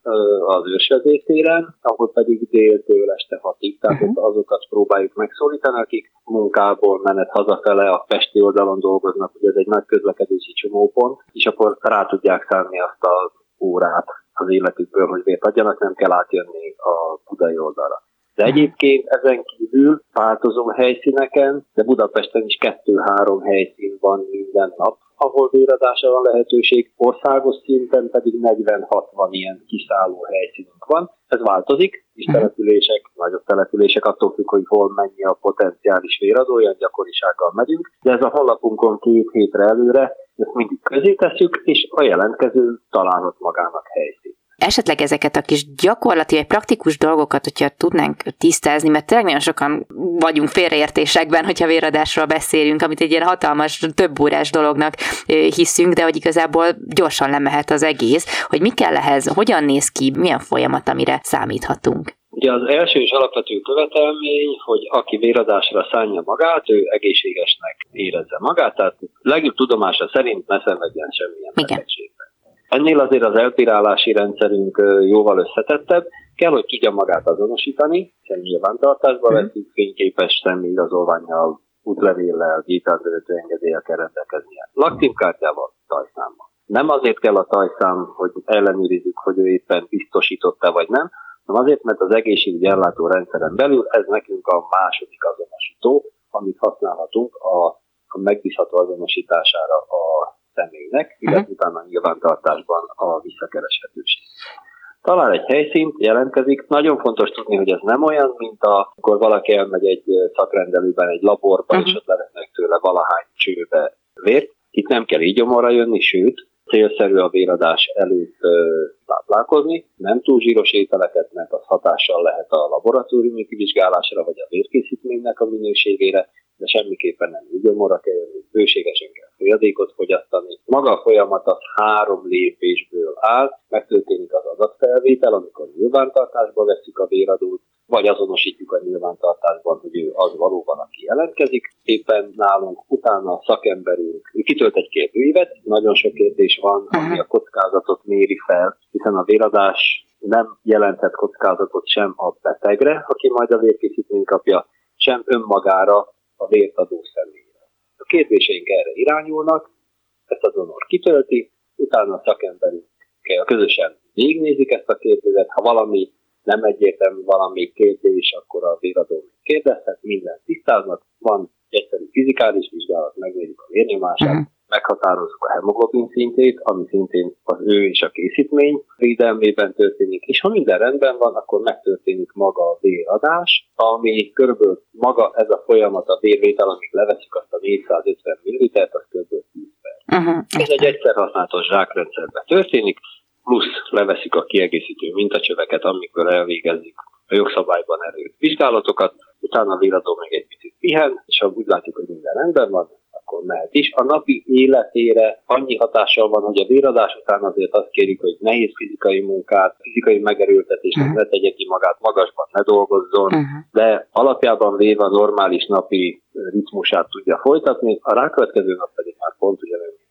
az 0.45 0.67
őrsvezésztéren, 0.67 1.75
ahol 1.81 2.11
pedig 2.11 2.49
déltől 2.49 3.11
este 3.11 3.39
hatig, 3.41 3.79
tehát 3.79 4.01
uh-huh. 4.01 4.25
azokat 4.25 4.67
próbáljuk 4.69 5.13
megszólítani, 5.13 5.79
akik 5.79 6.11
munkából 6.23 7.01
menet 7.03 7.29
hazafele 7.29 7.89
a 7.89 8.05
pesti 8.07 8.41
oldalon 8.41 8.79
dolgoznak, 8.79 9.35
ugye 9.35 9.49
ez 9.49 9.55
egy 9.55 9.67
nagy 9.67 9.85
közlekedési 9.85 10.53
csomópont, 10.53 11.19
és 11.31 11.45
akkor 11.45 11.77
rá 11.79 12.05
tudják 12.05 12.47
szállni 12.49 12.79
azt 12.79 12.97
az 12.99 13.31
órát 13.59 14.07
az 14.33 14.49
életükből, 14.49 15.07
hogy 15.07 15.23
vért 15.23 15.45
adjanak, 15.45 15.79
nem 15.79 15.93
kell 15.93 16.11
átjönni 16.11 16.75
a 16.77 17.21
budai 17.29 17.57
oldalra. 17.57 18.03
De 18.35 18.43
egyébként 18.43 19.07
ezen 19.07 19.43
kívül 19.73 20.03
változó 20.13 20.67
helyszíneken, 20.69 21.65
de 21.73 21.83
Budapesten 21.83 22.43
is 22.45 22.55
kettő-három 22.55 23.41
helyszín 23.41 23.97
van 23.99 24.27
minden 24.29 24.73
nap, 24.77 24.97
ahol 25.17 25.49
véradásra 25.51 26.09
van 26.11 26.21
lehetőség, 26.23 26.91
országos 26.97 27.55
szinten 27.63 28.09
pedig 28.09 28.33
40-60 28.41 29.27
ilyen 29.29 29.63
kiszálló 29.67 30.23
helyszínünk 30.23 30.85
van. 30.85 31.11
Ez 31.27 31.41
változik, 31.41 32.05
és 32.13 32.25
mhm. 32.25 32.35
települések, 32.35 33.01
nagyobb 33.13 33.43
települések 33.43 34.05
attól 34.05 34.31
függ, 34.33 34.49
hogy 34.49 34.63
hol 34.67 34.91
mennyi 34.95 35.23
a 35.23 35.37
potenciális 35.41 36.17
véradó, 36.19 36.53
olyan 36.53 36.75
gyakorisággal 36.79 37.51
megyünk, 37.55 37.89
de 38.01 38.11
ez 38.11 38.21
a 38.21 38.29
honlapunkon 38.29 38.99
két 38.99 39.29
hétre 39.31 39.63
előre, 39.63 40.15
ezt 40.35 40.53
mindig 40.53 40.81
közé 40.81 41.13
tesszük, 41.13 41.61
és 41.63 41.87
a 41.89 42.03
jelentkező 42.03 42.79
találhat 42.89 43.35
magának 43.39 43.85
helyszínt 43.87 44.22
esetleg 44.63 45.01
ezeket 45.01 45.35
a 45.35 45.41
kis 45.41 45.65
gyakorlati 45.75 46.35
vagy 46.35 46.45
praktikus 46.45 46.97
dolgokat, 46.97 47.43
hogyha 47.43 47.69
tudnánk 47.77 48.15
tisztázni, 48.37 48.89
mert 48.89 49.05
tényleg 49.05 49.25
nagyon 49.25 49.41
sokan 49.41 49.85
vagyunk 50.19 50.49
félreértésekben, 50.49 51.45
hogyha 51.45 51.67
véradásról 51.67 52.25
beszélünk, 52.25 52.81
amit 52.81 53.01
egy 53.01 53.11
ilyen 53.11 53.27
hatalmas, 53.27 53.79
több 53.95 54.19
órás 54.19 54.51
dolognak 54.51 54.93
hiszünk, 55.55 55.93
de 55.93 56.03
hogy 56.03 56.15
igazából 56.15 56.65
gyorsan 56.95 57.29
lemehet 57.29 57.69
az 57.69 57.83
egész, 57.83 58.45
hogy 58.47 58.61
mi 58.61 58.69
kell 58.69 58.95
ehhez, 58.95 59.27
hogyan 59.27 59.63
néz 59.63 59.89
ki, 59.89 60.11
milyen 60.17 60.39
folyamat, 60.39 60.87
amire 60.87 61.19
számíthatunk. 61.23 62.13
Ugye 62.29 62.51
az 62.51 62.67
első 62.67 62.99
és 62.99 63.11
alapvető 63.11 63.59
követelmény, 63.59 64.57
hogy 64.65 64.79
aki 64.89 65.17
véradásra 65.17 65.87
szánja 65.91 66.21
magát, 66.25 66.69
ő 66.69 66.87
egészségesnek 66.89 67.75
érezze 67.91 68.37
magát, 68.39 68.75
tehát 68.75 68.95
legjobb 69.21 69.55
tudomása 69.55 70.09
szerint 70.13 70.47
ne 70.47 70.61
szenvedjen 70.65 71.09
semmilyen 71.11 71.53
betegségben. 71.55 72.02
Ennél 72.77 72.99
azért 72.99 73.23
az 73.23 73.37
elpirálási 73.39 74.11
rendszerünk 74.13 74.81
jóval 75.01 75.37
összetettebb, 75.37 76.05
kell, 76.35 76.51
hogy 76.51 76.65
tudja 76.65 76.91
magát 76.91 77.27
azonosítani, 77.27 78.13
hiszen 78.21 78.39
nyilvántartásba 78.39 79.31
mm. 79.31 79.33
veszik, 79.33 79.71
fényképes 79.71 80.41
személyigazolványjal, 80.43 81.61
útlevéllel, 81.83 82.63
gépelvezető 82.65 83.33
engedéllyel 83.35 83.81
kell 83.81 83.95
rendelkeznie. 83.95 84.69
Lakcímkártyával, 84.73 85.73
tajszámmal. 85.87 86.47
Nem 86.65 86.89
azért 86.89 87.19
kell 87.19 87.35
a 87.35 87.47
tajszám, 87.49 88.05
hogy 88.15 88.31
ellenőrizzük, 88.45 89.17
hogy 89.17 89.37
ő 89.37 89.47
éppen 89.47 89.85
biztosította 89.89 90.71
vagy 90.71 90.89
nem, 90.89 91.09
hanem 91.45 91.61
azért, 91.63 91.83
mert 91.83 91.99
az 91.99 92.13
egészségügyi 92.13 92.67
ellátó 92.67 93.07
rendszeren 93.07 93.55
belül 93.55 93.85
ez 93.89 94.05
nekünk 94.07 94.47
a 94.47 94.67
második 94.69 95.23
azonosító, 95.23 96.11
amit 96.29 96.57
használhatunk 96.59 97.35
a, 97.35 97.65
a 98.07 98.19
megbízható 98.19 98.77
azonosítására 98.77 99.77
a 99.77 100.03
személynek, 100.53 101.15
illetve 101.19 101.41
uh-huh. 101.41 101.55
utána 101.55 101.85
nyilvántartásban 101.89 102.83
a 102.95 103.19
visszakereshetőség. 103.21 104.23
Talán 105.01 105.31
egy 105.31 105.45
helyszínt, 105.45 105.95
jelentkezik. 105.97 106.67
Nagyon 106.67 106.97
fontos 106.97 107.29
tudni, 107.29 107.55
hogy 107.55 107.71
ez 107.71 107.79
nem 107.81 108.03
olyan, 108.03 108.33
mint 108.37 108.61
akkor 108.61 109.17
valaki 109.17 109.53
elmegy 109.53 109.85
egy 109.85 110.03
szakrendelőben, 110.33 111.09
egy 111.09 111.21
laborba, 111.21 111.75
uh-huh. 111.75 111.87
és 111.87 111.95
ott 111.95 112.05
levetnek 112.05 112.51
tőle 112.53 112.77
valahány 112.81 113.25
csőbe 113.33 113.97
vért. 114.21 114.51
Itt 114.69 114.87
nem 114.87 115.05
kell 115.05 115.21
így 115.21 115.35
gyomorra 115.35 115.69
jönni, 115.69 115.99
sőt, 115.99 116.47
célszerű 116.65 117.15
a 117.15 117.29
véradás 117.29 117.85
előtt 117.85 118.35
táplálkozni, 119.05 119.85
nem 119.95 120.21
túl 120.21 120.39
zsíros 120.39 120.71
ételeket, 120.71 121.33
mert 121.33 121.51
az 121.51 121.65
hatással 121.65 122.21
lehet 122.23 122.51
a 122.51 122.67
laboratóriumi 122.67 123.45
kivizsgálásra, 123.45 124.23
vagy 124.23 124.39
a 124.39 124.47
vérkészítménynek 124.49 125.39
a 125.39 125.45
minőségére, 125.45 126.29
de 126.63 126.79
semmiképpen 126.79 127.29
nem 127.29 127.45
ügyomorra 127.57 127.99
kell 127.99 128.13
jönni, 128.13 128.41
bőségesen 128.51 129.11
kell 129.11 129.29
folyadékot 129.37 129.93
fogyasztani. 129.95 130.59
Maga 130.65 130.91
a 130.91 131.01
folyamat 131.01 131.47
az 131.47 131.57
három 131.75 132.27
lépésből 132.27 133.13
áll, 133.19 133.49
megtörténik 133.69 134.33
az 134.33 134.45
adatfelvétel, 134.45 135.33
amikor 135.33 135.67
nyilvántartásba 135.77 136.65
veszük 136.65 136.99
a 136.99 137.07
véradót, 137.07 137.61
vagy 137.85 138.07
azonosítjuk 138.07 138.71
a 138.71 138.81
nyilvántartásban, 138.83 139.79
hogy 139.79 139.97
ő 139.97 140.11
az 140.13 140.37
valóban, 140.37 140.77
aki 140.79 141.03
jelentkezik. 141.05 141.67
Éppen 141.83 142.33
nálunk 142.35 142.79
utána 142.87 143.31
a 143.31 143.43
szakemberünk 143.45 144.31
kitölt 144.43 144.75
egy 144.75 144.89
kérdőívet, 144.89 145.51
nagyon 145.63 145.95
sok 145.95 146.13
kérdés 146.13 146.59
van, 146.61 146.87
ami 146.89 147.19
a 147.19 147.27
kockázatot 147.27 148.01
méri 148.03 148.37
fel, 148.45 148.77
hiszen 148.91 149.15
a 149.15 149.23
véradás 149.23 150.05
nem 150.19 150.57
jelentett 150.61 151.15
kockázatot 151.15 151.87
sem 151.87 152.13
a 152.15 152.33
betegre, 152.41 153.05
aki 153.07 153.29
majd 153.29 153.51
a 153.51 153.57
vérkészítményt 153.57 154.25
kapja, 154.25 154.65
sem 154.95 155.23
önmagára 155.25 156.13
a 156.43 156.47
vért 156.47 156.77
adó 156.77 157.01
személyre. 157.13 157.63
A 157.97 158.03
kérdéseink 158.03 158.69
erre 158.69 158.91
irányulnak, 158.93 159.71
ezt 160.25 160.43
a 160.43 160.51
donor 160.51 160.85
kitölti, 160.87 161.51
utána 161.75 162.13
a 162.13 162.21
szakemberünk 162.25 162.85
közösen 163.45 163.97
végignézik 164.13 164.71
ezt 164.71 164.89
a 164.89 164.95
kérdővet, 164.95 165.49
ha 165.49 165.61
valami 165.61 166.11
nem 166.43 166.63
egyértelmű 166.63 167.23
valami 167.23 167.71
kérdés, 167.71 168.35
akkor 168.41 168.63
a 168.63 168.77
véradó 168.79 169.23
kérdezhet, 169.43 169.97
minden 170.01 170.41
tisztáznak, 170.45 171.05
van 171.17 171.51
egyszerű 171.69 172.05
fizikális 172.11 172.69
vizsgálat, 172.71 173.15
megnézzük 173.15 173.61
a 173.61 173.71
vérnyomását, 173.71 174.29
uh-huh. 174.29 174.47
Meghatározzuk 174.75 175.43
a 175.45 175.53
hemoglobin 175.53 176.07
szintét, 176.07 176.59
ami 176.63 176.83
szintén 176.87 177.27
az 177.43 177.59
ő 177.65 177.87
és 177.93 178.01
a 178.01 178.09
készítmény 178.09 178.83
védelmében 178.97 179.73
történik, 179.73 180.23
és 180.23 180.39
ha 180.39 180.49
minden 180.49 180.77
rendben 180.77 181.17
van, 181.17 181.33
akkor 181.35 181.59
megtörténik 181.61 182.31
maga 182.33 182.63
a 182.71 182.77
véradás, 182.81 183.51
ami 183.75 184.31
körülbelül 184.31 184.81
maga 184.91 185.31
ez 185.35 185.49
a 185.49 185.63
folyamat, 185.65 186.07
a 186.07 186.17
vérvétel, 186.21 186.69
amíg 186.69 186.89
leveszik 186.91 187.35
azt 187.35 187.53
a 187.53 187.57
450 187.61 188.39
ml-t, 188.43 188.93
az 188.97 189.05
kb. 189.09 189.29
10 189.29 189.39
perc. 189.81 189.99
Uh-huh. 190.17 190.43
Ez 190.63 190.69
egy 190.69 190.85
egyszer 190.85 191.15
használatos 191.15 191.65
zsákrendszerben 191.65 192.43
történik, 192.45 192.97
plusz 193.43 193.75
leveszik 193.89 194.35
a 194.35 194.43
kiegészítő 194.43 195.11
mintacsöveket, 195.13 195.83
amikor 195.83 196.33
elvégezik 196.33 196.95
a 197.27 197.35
jogszabályban 197.35 197.99
elő 198.01 198.33
vizsgálatokat, 198.37 199.13
utána 199.39 199.73
a 199.73 199.77
véradó 199.77 200.17
meg 200.19 200.33
egy 200.33 200.47
picit 200.47 200.75
pihen, 200.79 201.23
és 201.25 201.37
ha 201.39 201.47
úgy 201.47 201.67
látjuk, 201.67 201.95
hogy 201.95 202.07
minden 202.07 202.33
rendben 202.33 202.69
van, 202.69 202.89
akkor 203.33 203.45
mehet 203.45 203.73
is. 203.73 203.93
A 203.95 204.03
napi 204.03 204.43
életére 204.45 205.41
annyi 205.45 205.75
hatással 205.75 206.29
van, 206.29 206.41
hogy 206.41 206.59
a 206.59 206.65
véradás 206.67 207.15
után 207.21 207.43
azért 207.43 207.73
azt 207.73 207.89
kérik, 207.89 208.21
hogy 208.21 208.37
nehéz 208.39 208.71
fizikai 208.75 209.21
munkát, 209.21 209.75
fizikai 209.79 210.19
megerőltetést 210.19 210.97
uh-huh. 210.97 211.15
ne 211.15 211.25
tegye 211.25 211.51
ki 211.51 211.65
magát 211.69 211.97
magasban, 212.01 212.47
ne 212.51 212.61
dolgozzon, 212.61 213.25
uh-huh. 213.25 213.63
de 213.71 214.07
alapjában 214.11 214.77
véve 214.77 215.03
a 215.03 215.09
normális 215.09 215.65
napi 215.65 216.21
ritmusát 216.51 217.09
tudja 217.09 217.37
folytatni, 217.37 217.99
a 218.01 218.13
rákövetkező 218.13 218.75
nap 218.75 218.89
pedig 218.95 219.15
már 219.19 219.35
pont 219.37 219.61
ugyanolyan 219.63 220.02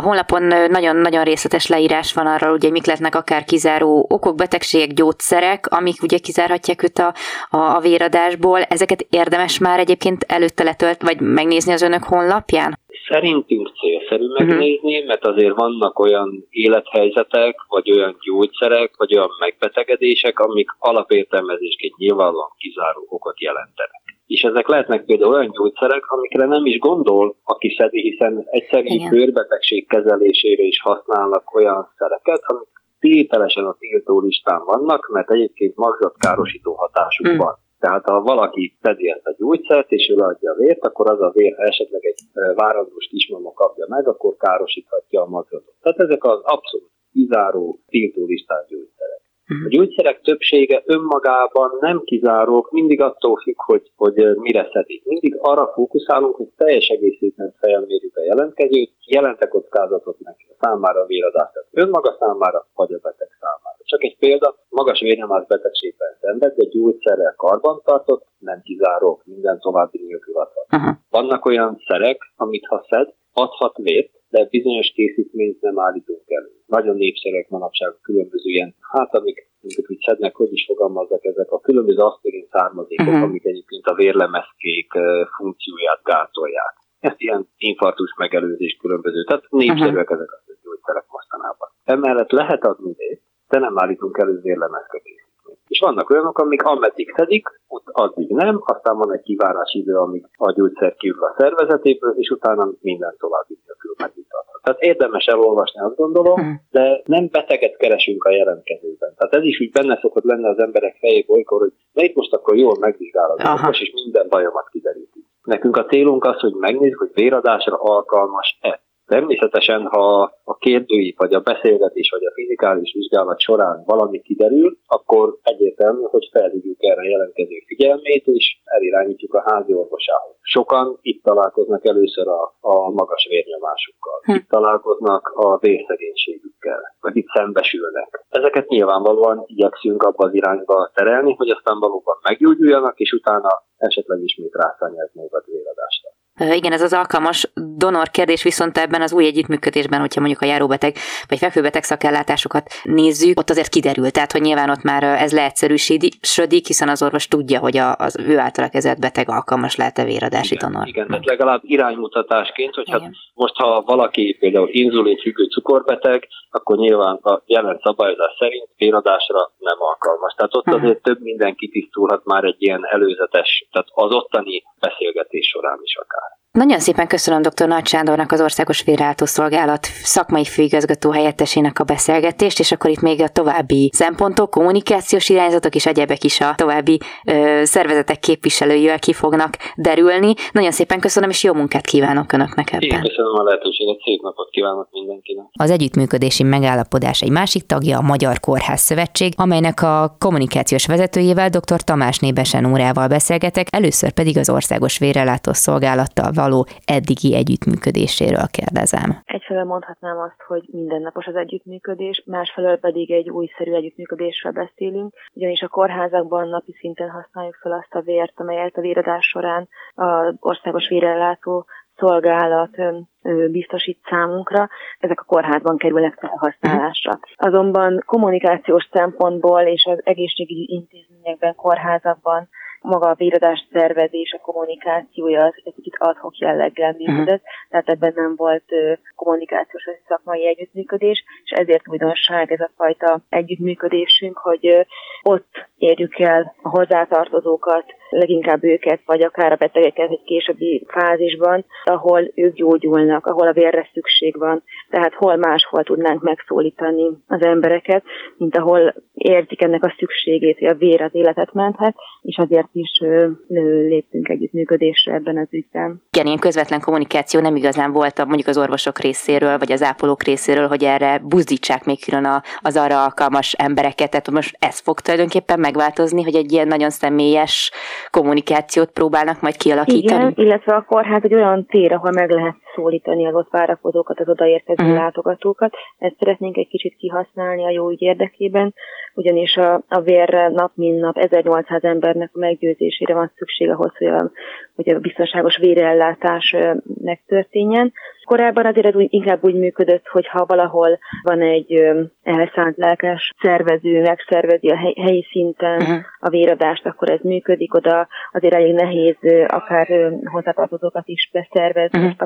a 0.00 0.02
honlapon 0.02 0.42
nagyon-nagyon 0.70 1.24
részletes 1.24 1.66
leírás 1.66 2.12
van 2.12 2.26
arról, 2.26 2.52
ugye 2.52 2.70
mik 2.70 2.86
lehetnek 2.86 3.14
akár 3.14 3.44
kizáró 3.44 4.06
okok, 4.08 4.36
betegségek, 4.36 4.92
gyógyszerek, 4.92 5.66
amik 5.66 6.02
ugye 6.02 6.18
kizárhatják 6.18 6.82
őt 6.82 6.98
a, 6.98 7.14
a, 7.50 7.76
a 7.76 7.80
véradásból. 7.80 8.60
Ezeket 8.62 9.06
érdemes 9.10 9.58
már 9.58 9.78
egyébként 9.78 10.24
előtte 10.28 10.64
letölt, 10.64 11.02
vagy 11.02 11.20
megnézni 11.20 11.72
az 11.72 11.82
önök 11.82 12.04
honlapján? 12.04 12.78
Szerintünk 13.08 13.70
célszerű 13.80 14.26
mhm. 14.26 14.46
megnézni, 14.46 15.04
mert 15.06 15.26
azért 15.26 15.54
vannak 15.54 15.98
olyan 15.98 16.46
élethelyzetek, 16.50 17.54
vagy 17.68 17.90
olyan 17.90 18.16
gyógyszerek, 18.20 18.96
vagy 18.96 19.14
olyan 19.16 19.30
megbetegedések, 19.40 20.38
amik 20.38 20.68
alapértelmezésként 20.78 21.96
nyilvánvalóan 21.96 22.50
kizáró 22.58 23.06
okot 23.08 23.40
jelentenek 23.40 24.05
és 24.26 24.42
ezek 24.42 24.68
lehetnek 24.68 25.04
például 25.04 25.34
olyan 25.34 25.50
gyógyszerek, 25.50 26.04
amikre 26.06 26.46
nem 26.46 26.66
is 26.66 26.78
gondol, 26.78 27.36
aki 27.44 27.74
szedi, 27.78 28.00
hiszen 28.00 28.46
egyszerű 28.50 29.08
bőrbetegség 29.10 29.88
kezelésére 29.88 30.62
is 30.62 30.80
használnak 30.80 31.54
olyan 31.54 31.92
szereket, 31.96 32.40
amik 32.42 32.68
tételesen 32.98 33.64
a 33.64 33.76
tiltó 33.78 34.20
listán 34.20 34.64
vannak, 34.64 35.08
mert 35.12 35.30
egyébként 35.30 35.76
magzatkárosító 35.76 36.72
hatásuk 36.72 37.28
mm. 37.28 37.36
van. 37.36 37.54
Tehát 37.78 38.04
ha 38.04 38.20
valaki 38.20 38.76
szedi 38.82 39.10
ezt 39.10 39.26
a 39.26 39.34
gyógyszert, 39.38 39.90
és 39.90 40.08
ő 40.08 40.14
leadja 40.14 40.50
a 40.52 40.54
vért, 40.54 40.84
akkor 40.84 41.10
az 41.10 41.20
a 41.20 41.30
vér, 41.30 41.54
ha 41.56 41.62
esetleg 41.62 42.04
egy 42.04 42.20
várandós 42.54 43.06
kismama 43.06 43.52
kapja 43.52 43.86
meg, 43.88 44.08
akkor 44.08 44.36
károsíthatja 44.36 45.22
a 45.22 45.26
magzatot. 45.26 45.74
Tehát 45.80 45.98
ezek 45.98 46.24
az 46.24 46.40
abszolút 46.42 46.90
kizáró 47.12 47.80
tiltó 47.86 48.26
listán 48.26 48.64
gyógyszerek. 48.68 48.95
Mhm. 49.46 49.64
A 49.64 49.68
gyógyszerek 49.68 50.20
többsége 50.20 50.82
önmagában 50.86 51.70
nem 51.80 52.02
kizárók, 52.04 52.70
mindig 52.70 53.00
attól 53.00 53.36
függ, 53.36 53.54
hogy, 53.56 53.92
hogy 53.96 54.18
eh, 54.18 54.34
mire 54.34 54.68
szedik. 54.72 55.04
Mindig 55.04 55.36
arra 55.40 55.72
fókuszálunk, 55.74 56.36
hogy 56.36 56.48
teljes 56.56 56.86
egészében 56.88 57.54
felmérjük 57.58 58.16
a 58.16 58.22
jelentkezőt, 58.22 58.92
jelente 59.06 59.48
kockázatot 59.48 60.18
neki 60.18 60.46
a 60.48 60.54
számára 60.60 61.00
a 61.00 61.06
véradás, 61.06 61.50
tehát 61.52 61.68
önmaga 61.72 62.16
számára, 62.18 62.66
vagy 62.74 62.92
a 62.92 62.98
beteg 63.02 63.28
számára. 63.40 63.78
Csak 63.84 64.02
egy 64.02 64.16
példa, 64.18 64.56
magas 64.68 65.00
vérnyomás 65.00 65.46
betegségben 65.46 66.16
szenved, 66.20 66.54
de 66.54 66.64
gyógyszerrel 66.64 67.34
karban 67.36 67.80
tartott, 67.84 68.24
nem 68.38 68.60
kizárók, 68.62 69.24
minden 69.24 69.58
további 69.60 69.98
nélkül 70.06 70.34
adhat. 70.34 70.66
Uh-huh. 70.72 70.94
Vannak 71.10 71.44
olyan 71.44 71.82
szerek, 71.86 72.18
amit 72.36 72.66
ha 72.66 72.86
szed, 72.88 73.14
adhat 73.32 73.76
vért, 73.76 74.10
de 74.28 74.46
bizonyos 74.50 74.92
készítményt 74.94 75.60
nem 75.60 75.80
állítunk 75.80 76.22
elő. 76.26 76.55
Nagyon 76.66 76.96
népszerűek 76.96 77.48
manapság 77.48 77.88
a 77.88 78.00
különböző 78.02 78.50
ilyen, 78.50 78.74
hát 78.80 79.14
amik, 79.14 79.48
amiket 79.62 79.90
úgy 79.90 80.00
szednek, 80.06 80.34
hogy 80.36 80.52
is 80.52 80.64
fogalmazzak, 80.64 81.24
ezek 81.24 81.50
a 81.50 81.60
különböző 81.60 82.02
aszpirin 82.02 82.46
származékok, 82.50 83.06
uh-huh. 83.06 83.22
amik 83.22 83.44
egyébként 83.44 83.86
a 83.86 83.94
vérlemezkék 83.94 84.92
funkcióját 85.36 86.00
gátolják. 86.02 86.74
Ez 87.00 87.14
ilyen 87.16 87.48
infarktus 87.56 88.14
megelőzés 88.16 88.76
különböző. 88.80 89.24
Tehát 89.24 89.44
népszerűek 89.50 90.10
uh-huh. 90.10 90.16
ezek 90.16 90.30
a 90.30 90.52
gyógyszerek 90.62 91.04
mostanában. 91.10 91.68
Emellett 91.84 92.30
lehet 92.30 92.64
adni 92.64 92.92
vért, 92.96 93.20
de 93.48 93.58
nem 93.58 93.78
állítunk 93.78 94.18
elő 94.18 94.40
vérlemezkötést. 94.40 95.26
És 95.68 95.78
vannak 95.80 96.10
olyanok, 96.10 96.38
amik 96.38 96.62
ameddig 96.62 97.12
szedik, 97.16 97.48
addig 97.84 98.28
nem, 98.28 98.62
aztán 98.64 98.96
van 98.96 99.12
egy 99.12 99.22
kivárási 99.22 99.78
idő, 99.78 99.94
amíg 99.94 100.24
a 100.36 100.52
gyógyszer 100.52 100.94
kívül 100.94 101.22
a 101.22 101.34
szervezetéből, 101.38 102.14
és 102.16 102.30
utána 102.30 102.70
minden 102.80 103.14
további 103.18 103.58
nélkül 103.66 103.94
megvitathat. 103.98 104.45
Tehát 104.66 104.82
érdemes 104.82 105.24
elolvasni, 105.26 105.80
azt 105.80 105.96
gondolom, 105.96 106.40
hmm. 106.40 106.60
de 106.70 107.02
nem 107.04 107.28
beteget 107.30 107.76
keresünk 107.76 108.24
a 108.24 108.30
jelentkezőben. 108.30 109.14
Tehát 109.16 109.34
ez 109.34 109.42
is 109.42 109.60
úgy 109.60 109.70
benne 109.70 109.98
szokott 110.00 110.24
lenni 110.24 110.48
az 110.48 110.58
emberek 110.58 110.96
fejébe 111.00 111.32
olykor, 111.32 111.60
hogy 111.60 111.72
na 111.92 112.02
itt 112.02 112.14
most 112.14 112.32
akkor 112.32 112.56
jól 112.56 112.76
megvizsgálod, 112.80 113.40
és 113.70 113.90
minden 113.94 114.26
bajomat 114.28 114.68
kideríti. 114.70 115.24
Nekünk 115.42 115.76
a 115.76 115.84
célunk 115.84 116.24
az, 116.24 116.40
hogy 116.40 116.52
megnézzük, 116.52 116.98
hogy 116.98 117.10
véradásra 117.14 117.76
alkalmas-e. 117.76 118.80
Természetesen, 119.06 119.86
ha 119.86 120.32
a 120.44 120.56
kérdői, 120.56 121.14
vagy 121.16 121.34
a 121.34 121.40
beszélgetés, 121.40 122.10
vagy 122.10 122.24
a 122.24 122.32
fizikális 122.32 122.92
vizsgálat 122.92 123.40
során 123.40 123.82
valami 123.86 124.20
kiderül, 124.20 124.78
akkor 124.86 125.36
egyértelmű, 125.42 126.02
hogy 126.02 126.28
felhívjuk 126.32 126.76
erre 126.78 127.00
a 127.00 127.08
jelentkező 127.08 127.56
figyelmét, 127.66 128.26
és 128.26 128.60
elirányítjuk 128.64 129.34
a 129.34 129.44
házi 129.46 129.72
orvosához. 129.72 130.36
Sokan 130.40 130.98
itt 131.02 131.22
találkoznak 131.22 131.86
először 131.86 132.28
a, 132.28 132.56
a 132.60 132.90
magas 132.90 133.26
vérnyomásukkal, 133.28 134.20
hm. 134.22 134.32
itt 134.32 134.48
találkoznak 134.48 135.32
a 135.34 135.58
vérszegénységükkel, 135.58 136.80
vagy 137.00 137.16
itt 137.16 137.28
szembesülnek. 137.28 138.24
Ezeket 138.28 138.68
nyilvánvalóan 138.68 139.44
igyekszünk 139.46 140.02
abba 140.02 140.26
az 140.26 140.34
irányba 140.34 140.90
terelni, 140.94 141.34
hogy 141.34 141.50
aztán 141.50 141.78
valóban 141.78 142.16
meggyógyuljanak, 142.22 142.98
és 142.98 143.12
utána 143.12 143.48
esetleg 143.76 144.22
ismét 144.22 144.54
ez 144.54 145.10
a 145.14 145.42
véradásra. 145.46 146.10
Igen, 146.38 146.72
ez 146.72 146.82
az 146.82 146.92
alkalmas 146.92 147.50
donor 147.54 148.08
kérdés 148.08 148.42
viszont 148.42 148.78
ebben 148.78 149.02
az 149.02 149.12
új 149.12 149.26
együttműködésben, 149.26 150.00
hogyha 150.00 150.20
mondjuk 150.20 150.42
a 150.42 150.46
járóbeteg 150.46 150.94
vagy 151.28 151.38
fekvőbeteg 151.38 151.82
szakellátásokat 151.82 152.66
nézzük, 152.82 153.38
ott 153.38 153.50
azért 153.50 153.68
kiderül, 153.68 154.10
tehát 154.10 154.32
hogy 154.32 154.40
nyilván 154.40 154.70
ott 154.70 154.82
már 154.82 155.02
ez 155.02 155.32
leegyszerűsödik, 155.32 156.66
hiszen 156.66 156.88
az 156.88 157.02
orvos 157.02 157.28
tudja, 157.28 157.58
hogy 157.58 157.76
az 157.76 158.18
ő 158.28 158.38
általa 158.38 158.68
kezelt 158.68 159.00
beteg 159.00 159.28
alkalmas 159.28 159.76
lehet-e 159.76 160.04
véradási 160.04 160.54
igen, 160.54 160.70
donor. 160.70 160.88
Igen, 160.88 161.06
tehát 161.06 161.24
legalább 161.24 161.60
iránymutatásként, 161.64 162.74
hogy 162.74 162.90
hát 162.90 163.10
most 163.34 163.54
ha 163.56 163.82
valaki 163.86 164.36
például 164.40 164.68
inzulin 164.70 165.18
függő 165.18 165.44
cukorbeteg, 165.44 166.28
akkor 166.50 166.76
nyilván 166.76 167.16
a 167.22 167.42
jelen 167.46 167.80
szabályozás 167.82 168.34
szerint 168.38 168.68
véradásra 168.76 169.50
nem 169.58 169.76
alkalmas. 169.78 170.34
Tehát 170.34 170.54
ott 170.54 170.66
azért 170.66 171.02
több 171.02 171.20
mindenki 171.20 171.68
tisztulhat 171.68 172.24
már 172.24 172.44
egy 172.44 172.56
ilyen 172.58 172.86
előzetes, 172.90 173.66
tehát 173.72 173.88
az 173.94 174.12
ottani 174.12 174.62
beszélgetés 174.80 175.46
során 175.46 175.78
is 175.82 175.96
akár. 175.96 176.30
Nagyon 176.56 176.78
szépen 176.78 177.06
köszönöm 177.06 177.42
dr. 177.42 177.68
Nagy 177.68 177.86
Sándornak, 177.86 178.32
az 178.32 178.40
Országos 178.40 178.84
Szolgálat 179.16 179.86
szakmai 179.86 180.44
főigazgató 180.44 181.10
helyettesének 181.10 181.78
a 181.78 181.84
beszélgetést, 181.84 182.58
és 182.58 182.72
akkor 182.72 182.90
itt 182.90 183.00
még 183.00 183.22
a 183.22 183.28
további 183.28 183.90
szempontok, 183.94 184.50
kommunikációs 184.50 185.28
irányzatok 185.28 185.74
és 185.74 185.86
egyebek 185.86 186.24
is 186.24 186.40
a 186.40 186.54
további 186.56 186.98
ö, 187.26 187.60
szervezetek 187.64 188.18
képviselőivel 188.18 188.98
ki 188.98 189.12
fognak 189.12 189.56
derülni. 189.76 190.34
Nagyon 190.52 190.70
szépen 190.70 191.00
köszönöm, 191.00 191.30
és 191.30 191.42
jó 191.42 191.54
munkát 191.54 191.84
kívánok 191.84 192.32
Önöknek 192.32 192.72
ebben. 192.72 192.88
Én 192.88 193.00
köszönöm 193.00 193.32
a 193.34 193.42
lehetőséget, 193.42 193.98
szép 194.04 194.22
napot 194.22 194.50
kívánok 194.50 194.88
mindenkinek. 194.90 195.46
Az 195.52 195.70
együttműködési 195.70 196.42
megállapodás 196.42 197.22
egy 197.22 197.30
másik 197.30 197.66
tagja 197.66 197.98
a 197.98 198.02
Magyar 198.02 198.40
Kórház 198.40 198.80
Szövetség, 198.80 199.32
amelynek 199.36 199.82
a 199.82 200.16
kommunikációs 200.18 200.86
vezetőjével 200.86 201.48
dr. 201.48 201.80
Tamás 201.80 202.18
Nébesen 202.18 202.66
úrával 202.66 203.08
beszélgetek, 203.08 203.66
először 203.70 204.10
pedig 204.10 204.38
az 204.38 204.50
Országos 204.50 204.98
Szolgálattal 205.52 206.32
való 206.48 206.66
eddigi 206.84 207.34
együttműködéséről 207.34 208.46
kérdezem. 208.50 209.08
Egyfelől 209.24 209.64
mondhatnám 209.64 210.18
azt, 210.18 210.42
hogy 210.46 210.64
mindennapos 210.72 211.26
az 211.26 211.34
együttműködés, 211.34 212.22
másfelől 212.26 212.76
pedig 212.76 213.10
egy 213.10 213.30
újszerű 213.30 213.72
együttműködésről 213.72 214.52
beszélünk, 214.52 215.14
ugyanis 215.32 215.60
a 215.62 215.68
kórházakban 215.68 216.48
napi 216.48 216.74
szinten 216.78 217.10
használjuk 217.10 217.54
fel 217.54 217.72
azt 217.72 217.94
a 217.94 218.00
vért, 218.00 218.32
amelyet 218.36 218.76
a 218.76 218.80
véradás 218.80 219.26
során 219.26 219.68
az 219.94 220.34
országos 220.40 220.88
vérellátó 220.88 221.66
szolgálat 221.96 222.76
biztosít 223.50 223.98
számunkra, 224.08 224.68
ezek 224.98 225.20
a 225.20 225.24
kórházban 225.24 225.76
kerülnek 225.76 226.18
felhasználásra. 226.20 227.18
Azonban 227.36 228.02
kommunikációs 228.06 228.88
szempontból 228.92 229.60
és 229.60 229.84
az 229.84 230.00
egészségügyi 230.04 230.66
intézményekben, 230.70 231.54
kórházakban 231.54 232.48
maga 232.86 233.08
a 233.08 233.14
véradás 233.14 233.66
szervezés, 233.72 234.32
a 234.32 234.44
kommunikációja 234.44 235.44
az 235.44 235.54
egy 235.64 235.74
kicsit 235.74 235.96
adhok 235.98 236.38
jelleggel 236.38 236.94
működött, 236.98 237.42
uh-huh. 237.42 237.68
tehát 237.68 237.88
ebben 237.88 238.12
nem 238.14 238.36
volt 238.36 238.64
kommunikációs 239.14 239.84
vagy 239.84 240.00
szakmai 240.08 240.46
együttműködés, 240.46 241.24
és 241.44 241.50
ezért 241.50 241.88
újdonság 241.88 242.52
ez 242.52 242.60
a 242.60 242.70
fajta 242.76 243.20
együttműködésünk, 243.28 244.38
hogy 244.38 244.86
ott 245.22 245.68
érjük 245.76 246.18
el 246.18 246.54
a 246.62 246.68
hozzátartozókat, 246.68 247.84
leginkább 248.10 248.64
őket, 248.64 249.00
vagy 249.04 249.22
akár 249.22 249.52
a 249.52 249.56
betegeket 249.56 250.10
egy 250.10 250.22
későbbi 250.24 250.86
fázisban, 250.88 251.64
ahol 251.84 252.30
ők 252.34 252.54
gyógyulnak, 252.54 253.26
ahol 253.26 253.48
a 253.48 253.52
vérre 253.52 253.88
szükség 253.92 254.38
van. 254.38 254.62
Tehát 254.90 255.14
hol 255.14 255.36
máshol 255.36 255.82
tudnánk 255.82 256.22
megszólítani 256.22 257.08
az 257.26 257.42
embereket, 257.42 258.02
mint 258.36 258.56
ahol 258.56 258.94
érzik 259.14 259.62
ennek 259.62 259.84
a 259.84 259.94
szükségét, 259.98 260.58
hogy 260.58 260.68
a 260.68 260.74
vér 260.74 261.02
az 261.02 261.14
életet 261.14 261.52
menthet, 261.52 261.94
és 262.22 262.36
azért 262.36 262.68
is 262.72 263.00
léptünk 263.88 264.28
együttműködésre 264.28 265.14
ebben 265.14 265.38
az 265.38 265.48
ügyben. 265.50 266.02
Igen, 266.10 266.26
ilyen 266.26 266.38
közvetlen 266.38 266.80
kommunikáció 266.80 267.40
nem 267.40 267.56
igazán 267.56 267.92
volt 267.92 268.24
mondjuk 268.24 268.48
az 268.48 268.58
orvosok 268.58 268.98
részéről, 268.98 269.58
vagy 269.58 269.72
az 269.72 269.82
ápolók 269.82 270.22
részéről, 270.22 270.66
hogy 270.66 270.84
erre 270.84 271.18
buzdítsák 271.18 271.84
még 271.84 272.04
külön 272.04 272.42
az 272.60 272.76
arra 272.76 273.02
alkalmas 273.04 273.52
embereket. 273.52 274.10
Tehát 274.10 274.30
most 274.30 274.56
ez 274.58 274.80
fog 274.80 275.00
tulajdonképpen 275.00 275.60
megváltozni, 275.60 276.22
hogy 276.22 276.34
egy 276.34 276.52
ilyen 276.52 276.68
nagyon 276.68 276.90
személyes 276.90 277.70
kommunikációt 278.10 278.90
próbálnak 278.90 279.40
majd 279.40 279.56
kialakítani? 279.56 280.22
Igen, 280.22 280.46
illetve 280.46 280.74
a 280.74 280.82
kórház 280.82 281.22
egy 281.24 281.34
olyan 281.34 281.66
tér, 281.66 281.92
ahol 281.92 282.10
meg 282.10 282.30
lehet 282.30 282.56
szólítani 282.76 283.26
az 283.26 283.34
ott 283.34 283.50
várakozókat, 283.50 284.20
az 284.20 284.28
odaérkező 284.28 284.82
uh-huh. 284.82 284.98
látogatókat. 284.98 285.74
Ezt 285.98 286.16
szeretnénk 286.18 286.56
egy 286.56 286.68
kicsit 286.68 286.96
kihasználni 286.96 287.64
a 287.64 287.70
jó 287.70 287.90
ügy 287.90 288.02
érdekében, 288.02 288.74
ugyanis 289.14 289.56
a, 289.56 289.82
a 289.88 290.00
vérre 290.00 290.48
nap 290.48 290.70
mint 290.74 291.00
nap 291.00 291.16
1800 291.16 291.84
embernek 291.84 292.30
a 292.32 292.38
meggyőzésére 292.38 293.14
van 293.14 293.32
szükség 293.36 293.70
ahhoz, 293.70 293.96
hogy 293.96 294.06
a, 294.06 294.30
hogy 294.74 294.88
a 294.88 294.98
biztonságos 294.98 295.56
vérellátás 295.56 296.56
megtörténjen. 297.02 297.92
Korábban 298.24 298.66
azért 298.66 298.86
ez 298.86 298.94
úgy, 298.94 299.06
inkább 299.10 299.44
úgy 299.44 299.54
működött, 299.54 300.06
hogy 300.06 300.26
ha 300.26 300.44
valahol 300.46 300.98
van 301.22 301.40
egy 301.40 301.82
elszánt 302.22 302.76
lelkes 302.76 303.32
szervező, 303.42 304.00
megszervezi 304.00 304.68
a 304.68 304.76
helyi 304.76 305.26
szinten 305.30 305.80
uh-huh. 305.80 305.96
a 306.20 306.28
véradást, 306.28 306.86
akkor 306.86 307.10
ez 307.10 307.20
működik. 307.22 307.74
Oda 307.74 308.08
azért 308.32 308.54
elég 308.54 308.74
nehéz 308.74 309.16
akár 309.46 310.12
hozzátartozókat 310.24 311.08
is 311.08 311.30
beszervezni, 311.32 311.98
uh-huh. 311.98 312.16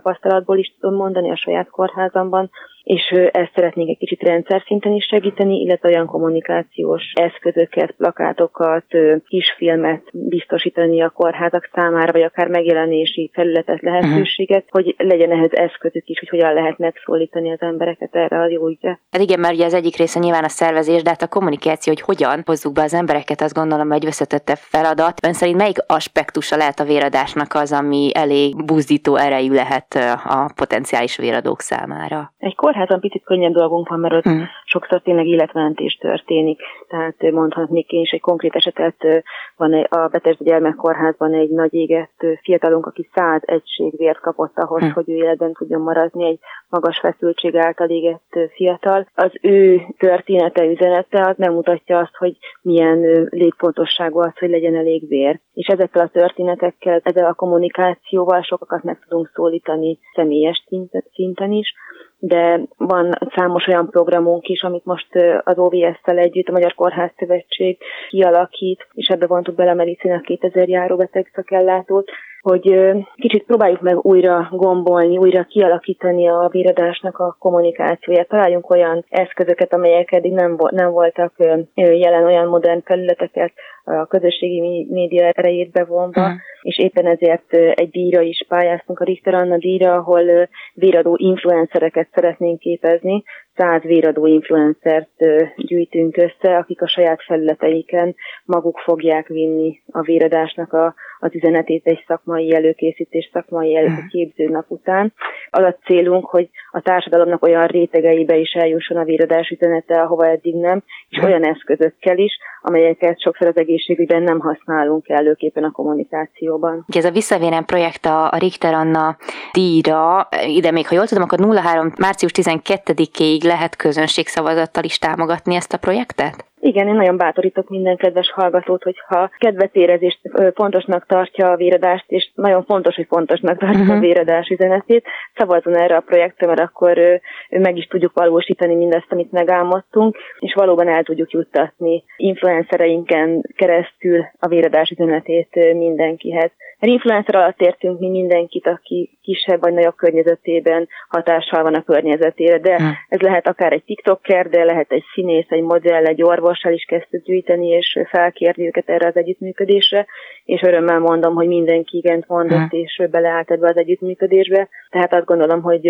Tapasztalatból 0.41 0.59
is 0.59 0.75
tudom 0.81 0.97
mondani 0.97 1.31
a 1.31 1.37
saját 1.37 1.71
kórházamban, 1.71 2.51
és 2.91 3.11
ezt 3.33 3.53
szeretnénk 3.55 3.89
egy 3.89 3.99
kicsit 3.99 4.23
rendszer 4.23 4.63
szinten 4.67 4.93
is 4.93 5.05
segíteni, 5.05 5.61
illetve 5.61 5.89
olyan 5.89 6.07
kommunikációs 6.07 7.03
eszközöket, 7.15 7.91
plakátokat, 7.91 8.85
kisfilmet 9.29 10.03
biztosítani 10.13 11.03
a 11.03 11.11
kórházak 11.11 11.71
számára, 11.75 12.13
vagy 12.13 12.23
akár 12.23 12.49
megjelenési 12.49 13.31
felületet, 13.33 13.83
lehetőséget, 13.83 14.65
uh-huh. 14.65 14.83
hogy 14.83 14.95
legyen 14.99 15.31
ehhez 15.31 15.53
eszközük 15.53 16.09
is, 16.09 16.19
hogy 16.19 16.29
hogyan 16.29 16.55
lehet 16.55 16.79
megszólítani 16.79 17.53
az 17.53 17.61
embereket 17.61 18.15
erre 18.15 18.41
a 18.41 18.49
jó 18.49 18.69
ügyre. 18.69 19.01
Hát 19.11 19.23
igen, 19.23 19.41
mert 19.41 19.55
ugye 19.55 19.65
az 19.65 19.75
egyik 19.75 19.97
része 19.97 20.19
nyilván 20.19 20.45
a 20.45 20.49
szervezés, 20.49 21.03
de 21.03 21.11
hát 21.11 21.23
a 21.23 21.29
kommunikáció, 21.29 21.93
hogy 21.93 22.03
hogyan 22.03 22.43
hozzuk 22.47 22.73
be 22.73 22.83
az 22.83 22.95
embereket, 22.95 23.41
azt 23.41 23.55
gondolom, 23.55 23.91
hogy 23.91 24.07
összetettebb 24.07 24.59
feladat. 24.61 25.27
Ön 25.27 25.33
szerint 25.33 25.57
melyik 25.57 25.79
aspektusa 25.87 26.57
lehet 26.57 26.81
a 26.81 26.85
véradásnak 26.85 27.55
az, 27.55 27.73
ami 27.73 28.11
elég 28.15 28.65
buzdító 28.65 29.17
erejű 29.17 29.53
lehet 29.53 29.95
a 30.25 30.53
potenciális 30.55 31.17
véradók 31.17 31.61
számára? 31.61 32.33
Egy 32.39 32.55
kórházban 32.81 33.01
picit 33.01 33.25
könnyebb 33.25 33.53
dolgunk 33.53 33.89
van, 33.89 34.01
mert 34.01 34.15
ott 34.15 34.23
hmm. 34.23 34.49
sokszor 34.65 35.01
tényleg 35.01 35.27
életmentés 35.27 35.95
történik. 35.95 36.61
Tehát 36.89 37.31
mondhatnék 37.33 37.91
én 37.91 38.01
is 38.01 38.11
egy 38.11 38.21
konkrét 38.21 38.55
esetet, 38.55 39.25
van 39.57 39.73
a 39.73 40.09
Betesda 40.09 40.45
Gyermekkórházban 40.45 41.35
egy 41.35 41.51
nagy 41.51 41.75
égett 41.75 42.27
fiatalunk, 42.43 42.87
aki 42.87 43.09
száz 43.15 43.43
egység 43.45 43.97
vért 43.97 44.21
kapott 44.21 44.59
ahhoz, 44.59 44.81
hmm. 44.81 44.93
hogy 44.93 45.11
ő 45.11 45.15
életben 45.15 45.53
tudjon 45.53 45.81
maradni, 45.81 46.27
egy 46.27 46.39
magas 46.69 46.99
feszültség 46.99 47.57
által 47.57 47.89
égett 47.89 48.39
fiatal. 48.55 49.07
Az 49.15 49.33
ő 49.43 49.81
története, 49.99 50.65
üzenete 50.65 51.27
az 51.27 51.37
nem 51.37 51.53
mutatja 51.53 51.99
azt, 51.99 52.17
hogy 52.17 52.37
milyen 52.63 53.29
létfontosságú 53.31 54.19
az, 54.19 54.39
hogy 54.39 54.51
legyen 54.51 54.77
elég 54.77 55.09
vér. 55.09 55.41
És 55.55 55.67
ezekkel 55.67 56.05
a 56.05 56.09
történetekkel, 56.09 57.01
ezzel 57.03 57.27
a 57.27 57.35
kommunikációval 57.35 58.43
sokakat 58.43 58.83
meg 58.83 58.99
tudunk 59.09 59.31
szólítani 59.35 59.99
személyes 60.15 60.65
szinten 61.13 61.53
is, 61.53 61.75
de 62.21 62.61
van 62.77 63.19
számos 63.35 63.67
olyan 63.67 63.91
programunk 63.91 64.49
is, 64.49 64.63
amit 64.63 64.85
most 64.85 65.09
az 65.45 65.59
OVS-tel 65.59 66.19
együtt 66.19 66.49
a 66.49 66.53
Magyar 66.53 66.75
Kórház 66.75 67.11
Szövetség 67.17 67.79
kialakít, 68.09 68.89
és 68.95 69.07
ebbe 69.07 69.27
vontuk 69.27 69.55
bele 69.55 69.71
a 69.71 69.75
Medicina 69.75 70.21
2000 70.21 70.69
járóbeteg 70.69 71.31
szakellátót, 71.35 72.11
hogy 72.41 72.93
kicsit 73.17 73.45
próbáljuk 73.45 73.81
meg 73.81 74.05
újra 74.05 74.49
gombolni, 74.51 75.19
újra 75.19 75.45
kialakítani 75.45 76.29
a 76.29 76.49
véradásnak 76.51 77.19
a 77.19 77.37
kommunikációját. 77.39 78.29
Találjunk 78.29 78.71
olyan 78.71 79.05
eszközöket, 79.09 79.73
amelyek 79.73 80.13
eddig 80.13 80.33
nem, 80.33 80.57
nem 80.71 80.91
voltak 80.91 81.33
jelen 81.75 82.25
olyan 82.25 82.47
modern 82.47 82.81
felületeket, 82.85 83.53
a 83.85 84.07
közösségi 84.07 84.87
média 84.91 85.27
erejét 85.27 85.71
bevonva, 85.71 86.21
uh-huh. 86.21 86.37
és 86.63 86.79
éppen 86.79 87.07
ezért 87.07 87.53
egy 87.53 87.91
díjra 87.91 88.21
is 88.21 88.45
pályáztunk, 88.49 89.01
a 89.01 89.05
Richter 89.05 89.35
Anna 89.35 89.57
díjra, 89.57 89.95
ahol 89.95 90.49
véradó 90.75 91.17
influencereket 91.17 92.09
szeretnénk 92.15 92.59
képezni, 92.59 93.23
száz 93.57 93.83
véradó 93.83 94.27
influencert 94.27 95.11
gyűjtünk 95.57 96.17
össze, 96.17 96.57
akik 96.57 96.83
a 96.83 96.89
saját 96.89 97.23
felületeiken 97.23 98.15
maguk 98.45 98.79
fogják 98.79 99.27
vinni 99.27 99.83
a 99.91 100.01
véradásnak 100.01 100.73
a, 100.73 100.95
az 101.21 101.35
üzenetét 101.35 101.87
egy 101.87 102.05
szakmai 102.07 102.55
előkészítés, 102.55 103.31
szakmai 103.33 103.77
előképző 103.77 104.49
nap 104.49 104.65
után. 104.69 105.13
Az 105.51 105.63
a 105.63 105.77
célunk, 105.85 106.27
hogy 106.27 106.51
a 106.71 106.81
társadalomnak 106.81 107.43
olyan 107.43 107.67
rétegeibe 107.67 108.37
is 108.37 108.53
eljusson 108.53 108.97
a 108.97 109.05
véradás 109.05 109.49
üzenete, 109.49 110.01
ahova 110.01 110.27
eddig 110.27 110.55
nem, 110.55 110.83
és 111.09 111.23
olyan 111.23 111.45
eszközökkel 111.45 112.19
is, 112.19 112.33
amelyeket 112.63 113.21
sokszor 113.21 113.47
az 113.47 113.57
egészségügyben 113.57 114.23
nem 114.23 114.39
használunk 114.39 115.09
előképpen 115.09 115.65
a 115.65 115.71
kommunikációban. 115.71 116.85
Ez 116.97 117.05
a 117.05 117.11
Visszavérem 117.11 117.65
projekt 117.65 118.07
a 118.07 118.33
Richter 118.39 118.75
Anna 118.75 119.17
díjra, 119.53 120.29
ide 120.47 120.71
még 120.71 120.87
ha 120.87 120.95
jól 120.95 121.07
tudom, 121.07 121.23
akkor 121.23 121.57
03. 121.57 121.93
március 121.99 122.33
12-ig 122.35 123.45
lehet 123.45 123.77
közönségszavazattal 123.77 124.85
is 124.85 124.99
támogatni 124.99 125.55
ezt 125.55 125.73
a 125.73 125.79
projektet? 125.79 126.50
Igen, 126.63 126.89
én 126.89 126.95
nagyon 126.95 127.17
bátorítok 127.17 127.69
minden 127.69 127.97
kedves 127.97 128.31
hallgatót, 128.31 128.83
hogyha 128.83 129.31
kedvet 129.39 129.75
érez 129.75 130.03
és 130.03 130.19
fontosnak 130.55 131.07
tartja 131.07 131.51
a 131.51 131.57
véradást, 131.57 132.05
és 132.09 132.31
nagyon 132.35 132.65
fontos, 132.65 132.95
hogy 132.95 133.07
fontosnak 133.09 133.59
tartja 133.59 133.81
uh-huh. 133.81 133.95
a 133.95 133.97
mhm. 133.97 134.05
véradás 134.05 134.49
üzenetét, 134.49 135.05
szavazzon 135.37 135.77
erre 135.77 135.97
a 135.97 136.01
projektre, 136.01 136.47
mert 136.47 136.61
akkor 136.61 137.21
meg 137.49 137.77
is 137.77 137.87
tudjuk 137.87 138.13
valósítani 138.15 138.75
mindezt, 138.75 139.13
amit 139.13 139.33
megálmodtunk, 139.33 140.17
és 140.39 140.55
valóban 140.55 140.89
el 140.89 141.03
tudjuk 141.03 141.31
juttatni 141.31 142.05
influencereinken 142.17 143.43
keresztül 143.57 144.25
a 144.39 144.49
véradás 144.49 144.91
üzenetét 144.91 145.75
mindenkihez. 145.75 146.51
Mert 146.79 146.93
influencer 146.93 147.35
alatt 147.35 147.61
értünk 147.61 147.99
mi 147.99 148.09
mindenkit, 148.09 148.67
aki 148.67 149.19
kisebb 149.23 149.61
vagy 149.61 149.73
nagyobb 149.73 149.95
környezetében 149.95 150.89
hatással 151.09 151.63
van 151.63 151.75
a 151.75 151.83
környezetére, 151.83 152.59
de 152.59 152.73
uh-huh. 152.73 152.89
ez 153.09 153.21
lehet 153.21 153.49
akár 153.49 153.73
egy 153.73 153.85
tiktoker, 153.85 154.49
de 154.49 154.65
lehet 154.65 154.93
egy 154.93 155.05
színész, 155.15 155.47
egy 155.49 155.63
modell, 155.63 156.05
egy 156.05 156.23
orvos, 156.23 156.50
orvossal 156.51 156.73
is 156.73 156.85
kezdtük 156.85 157.25
gyűjteni, 157.25 157.69
és 157.69 157.99
felkérni 158.09 158.67
őket 158.67 158.89
erre 158.89 159.07
az 159.07 159.17
együttműködésre, 159.17 160.07
és 160.45 160.63
örömmel 160.63 160.99
mondom, 160.99 161.35
hogy 161.35 161.47
mindenki 161.47 161.97
igent 161.97 162.29
mondott, 162.29 162.71
hmm. 162.71 162.81
és 162.81 163.03
beleállt 163.11 163.51
ebbe 163.51 163.69
az 163.69 163.77
együttműködésbe. 163.77 164.69
Tehát 164.91 165.15
azt 165.15 165.25
gondolom, 165.25 165.63
hogy 165.63 165.87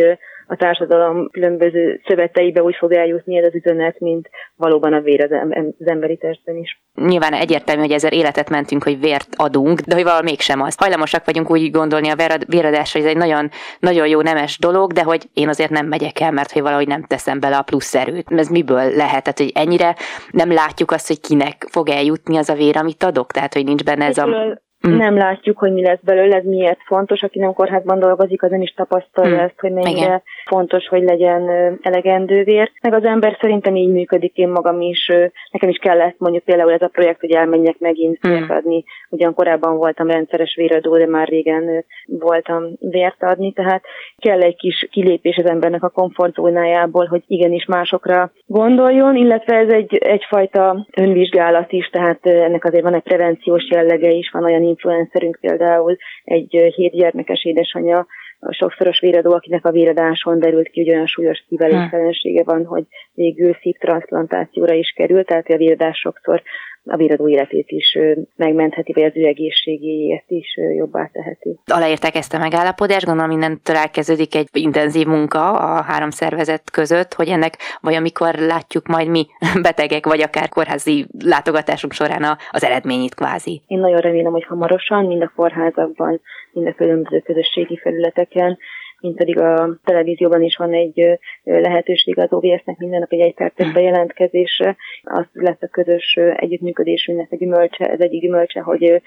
a 0.46 0.57
társadalom 0.57 1.29
különböző 1.31 2.01
szöveteibe 2.07 2.62
úgy 2.62 2.77
fog 2.77 2.92
eljutni 2.92 3.37
ez 3.37 3.44
az 3.44 3.55
üzenet, 3.55 4.01
mint 4.01 4.29
valóban 4.57 4.92
a 4.92 5.01
vér 5.01 5.33
az 5.79 5.87
emberi 5.87 6.16
testben 6.16 6.57
is. 6.57 6.81
Nyilván 6.94 7.33
egyértelmű, 7.33 7.83
hogy 7.83 7.92
ezzel 7.92 8.12
életet 8.12 8.50
mentünk, 8.50 8.83
hogy 8.83 9.00
vért 9.00 9.29
adunk, 9.37 9.81
de 9.81 9.94
hogy 9.94 10.05
valami 10.05 10.31
mégsem 10.31 10.61
az. 10.61 10.74
Hajlamosak 10.76 11.24
vagyunk 11.24 11.50
úgy 11.50 11.70
gondolni 11.70 12.09
a 12.09 12.44
véradásra, 12.46 13.00
hogy 13.00 13.09
ez 13.09 13.14
egy 13.14 13.20
nagyon, 13.20 13.50
nagyon 13.79 14.07
jó 14.07 14.20
nemes 14.20 14.59
dolog, 14.59 14.92
de 14.92 15.03
hogy 15.03 15.29
én 15.35 15.48
azért 15.48 15.70
nem 15.70 15.87
megyek 15.87 16.20
el, 16.20 16.31
mert 16.31 16.53
hogy 16.53 16.62
valahogy 16.62 16.87
nem 16.87 17.03
teszem 17.03 17.40
bele 17.40 17.57
a 17.57 17.62
plusz 17.62 17.94
erőt. 17.94 18.33
Ez 18.33 18.48
miből 18.48 18.96
lehet? 18.96 19.22
Tehát, 19.22 19.38
hogy 19.38 19.53
ennyire 19.55 19.96
nem 20.31 20.53
látjuk 20.53 20.90
azt, 20.90 21.07
hogy 21.07 21.20
kinek 21.20 21.66
fog 21.70 21.88
eljutni 21.88 22.37
az 22.37 22.48
a 22.48 22.55
vér, 22.55 22.76
amit 22.76 23.03
adok? 23.03 23.33
Tehát, 23.33 23.55
hogy 23.55 23.64
nincs 23.64 23.85
benne 23.85 24.05
ez 24.05 24.18
a 24.18 24.59
Mm. 24.88 24.97
Nem 24.97 25.16
látjuk, 25.16 25.59
hogy 25.59 25.73
mi 25.73 25.83
lesz 25.83 26.01
belőle, 26.03 26.37
ez 26.37 26.45
miért 26.45 26.81
fontos. 26.85 27.23
Aki 27.23 27.38
nem 27.38 27.53
kórházban 27.53 27.99
dolgozik, 27.99 28.43
az 28.43 28.51
nem 28.51 28.61
is 28.61 28.75
tapasztalja 28.75 29.37
mm. 29.37 29.38
ezt, 29.38 29.61
hogy 29.61 29.73
mennyire 29.73 30.05
Igen. 30.05 30.23
fontos, 30.45 30.88
hogy 30.88 31.03
legyen 31.03 31.49
elegendő 31.83 32.43
vér. 32.43 32.71
Meg 32.83 32.95
az 32.95 33.05
ember 33.05 33.37
szerintem 33.40 33.77
így 33.77 33.93
működik, 33.93 34.37
én 34.37 34.49
magam 34.49 34.81
is, 34.81 35.07
nekem 35.51 35.69
is 35.69 35.77
kellett 35.77 36.19
mondjuk 36.19 36.45
például 36.45 36.73
ez 36.73 36.83
a 36.83 36.88
projekt, 36.93 37.21
hogy 37.21 37.31
elmenjek 37.31 37.79
megint 37.79 38.29
mm. 38.29 38.31
vért 38.31 38.51
adni. 38.51 38.85
Ugyan 39.11 39.35
korábban 39.35 39.77
voltam 39.77 40.11
rendszeres 40.11 40.55
véradó, 40.55 40.97
de 40.97 41.07
már 41.07 41.29
régen 41.29 41.85
voltam 42.07 42.64
vért 42.79 43.23
adni, 43.23 43.53
tehát 43.53 43.83
kell 44.19 44.40
egy 44.40 44.57
kis 44.57 44.88
kilépés 44.90 45.37
az 45.37 45.47
embernek 45.47 45.83
a 45.83 45.88
komfortzónájából, 45.88 47.07
hogy 47.07 47.23
igenis 47.27 47.64
másokra 47.64 48.33
gondoljon, 48.47 49.16
illetve 49.16 49.57
ez 49.57 49.69
egy, 49.69 49.95
egyfajta 49.95 50.87
önvizsgálat 50.97 51.73
is, 51.73 51.88
tehát 51.88 52.27
ennek 52.27 52.64
azért 52.64 52.83
van 52.83 52.95
egy 52.95 53.03
prevenciós 53.03 53.69
jellege 53.71 54.11
is, 54.11 54.31
van 54.31 54.45
olyan 54.45 54.69
influencerünk 54.70 55.38
például, 55.40 55.96
egy 56.24 56.72
hét 56.74 56.92
gyermekes 56.92 57.44
édesanyja, 57.44 58.06
a 58.40 58.52
sokszoros 58.52 59.00
véradó, 59.00 59.33
akinek 59.33 59.64
a 59.64 59.70
véradáson 59.70 60.38
derült 60.38 60.68
ki, 60.68 60.80
hogy 60.80 60.90
olyan 60.94 61.06
súlyos 61.06 61.44
szívelégtelensége 61.48 62.42
van, 62.44 62.64
hogy 62.64 62.85
végül 63.14 63.56
szívtranszplantációra 63.61 64.74
is 64.74 64.92
került, 64.96 65.26
tehát 65.26 65.48
a 65.48 65.56
véradás 65.56 65.98
sokszor 65.98 66.42
a 66.85 66.97
véradó 66.97 67.29
életét 67.29 67.71
is 67.71 67.99
megmentheti, 68.37 68.93
vagy 68.93 69.03
az 69.03 69.12
ő 69.14 69.27
egészségéért 69.27 70.31
is 70.31 70.59
jobbá 70.77 71.11
teheti. 71.12 71.59
Aláírták 71.66 72.14
ezt 72.14 72.35
a 72.35 72.38
megállapodást, 72.38 73.05
gondolom 73.05 73.31
mindentől 73.31 73.77
elkezdődik 73.77 74.35
egy 74.35 74.49
intenzív 74.53 75.07
munka 75.07 75.51
a 75.51 75.83
három 75.83 76.11
szervezet 76.11 76.71
között, 76.71 77.14
hogy 77.14 77.29
ennek 77.29 77.57
vagy 77.81 77.95
amikor 77.95 78.35
látjuk 78.35 78.87
majd 78.87 79.09
mi 79.09 79.27
betegek, 79.62 80.07
vagy 80.07 80.21
akár 80.21 80.49
kórházi 80.49 81.07
látogatásunk 81.25 81.93
során 81.93 82.38
az 82.51 82.64
eredményét 82.64 83.14
kvázi. 83.14 83.62
Én 83.66 83.79
nagyon 83.79 84.01
remélem, 84.01 84.33
hogy 84.33 84.45
hamarosan 84.45 85.05
mind 85.05 85.23
a 85.23 85.33
kórházakban, 85.37 86.21
mind 86.53 86.66
a 86.66 86.75
különböző 86.75 87.19
közösségi 87.19 87.77
felületeken 87.77 88.59
mint 89.01 89.17
pedig 89.17 89.39
a 89.39 89.79
televízióban 89.85 90.43
is 90.43 90.57
van 90.57 90.73
egy 90.73 91.19
lehetőség 91.43 92.19
az 92.19 92.33
OVS-nek 92.33 92.79
minden 92.79 93.01
nap 93.01 93.13
egy 93.13 93.21
egyperces 93.21 93.67
hm. 93.67 93.73
bejelentkezésre. 93.73 94.77
Az 95.03 95.27
lesz 95.33 95.63
a 95.63 95.67
közös 95.67 96.19
együttműködésünknek 96.37 97.33
a 97.33 97.37
gyümölcse, 97.37 97.91
ez 97.91 98.01
egy 98.01 98.19
gyümölcse, 98.21 98.61
hogy 98.61 99.03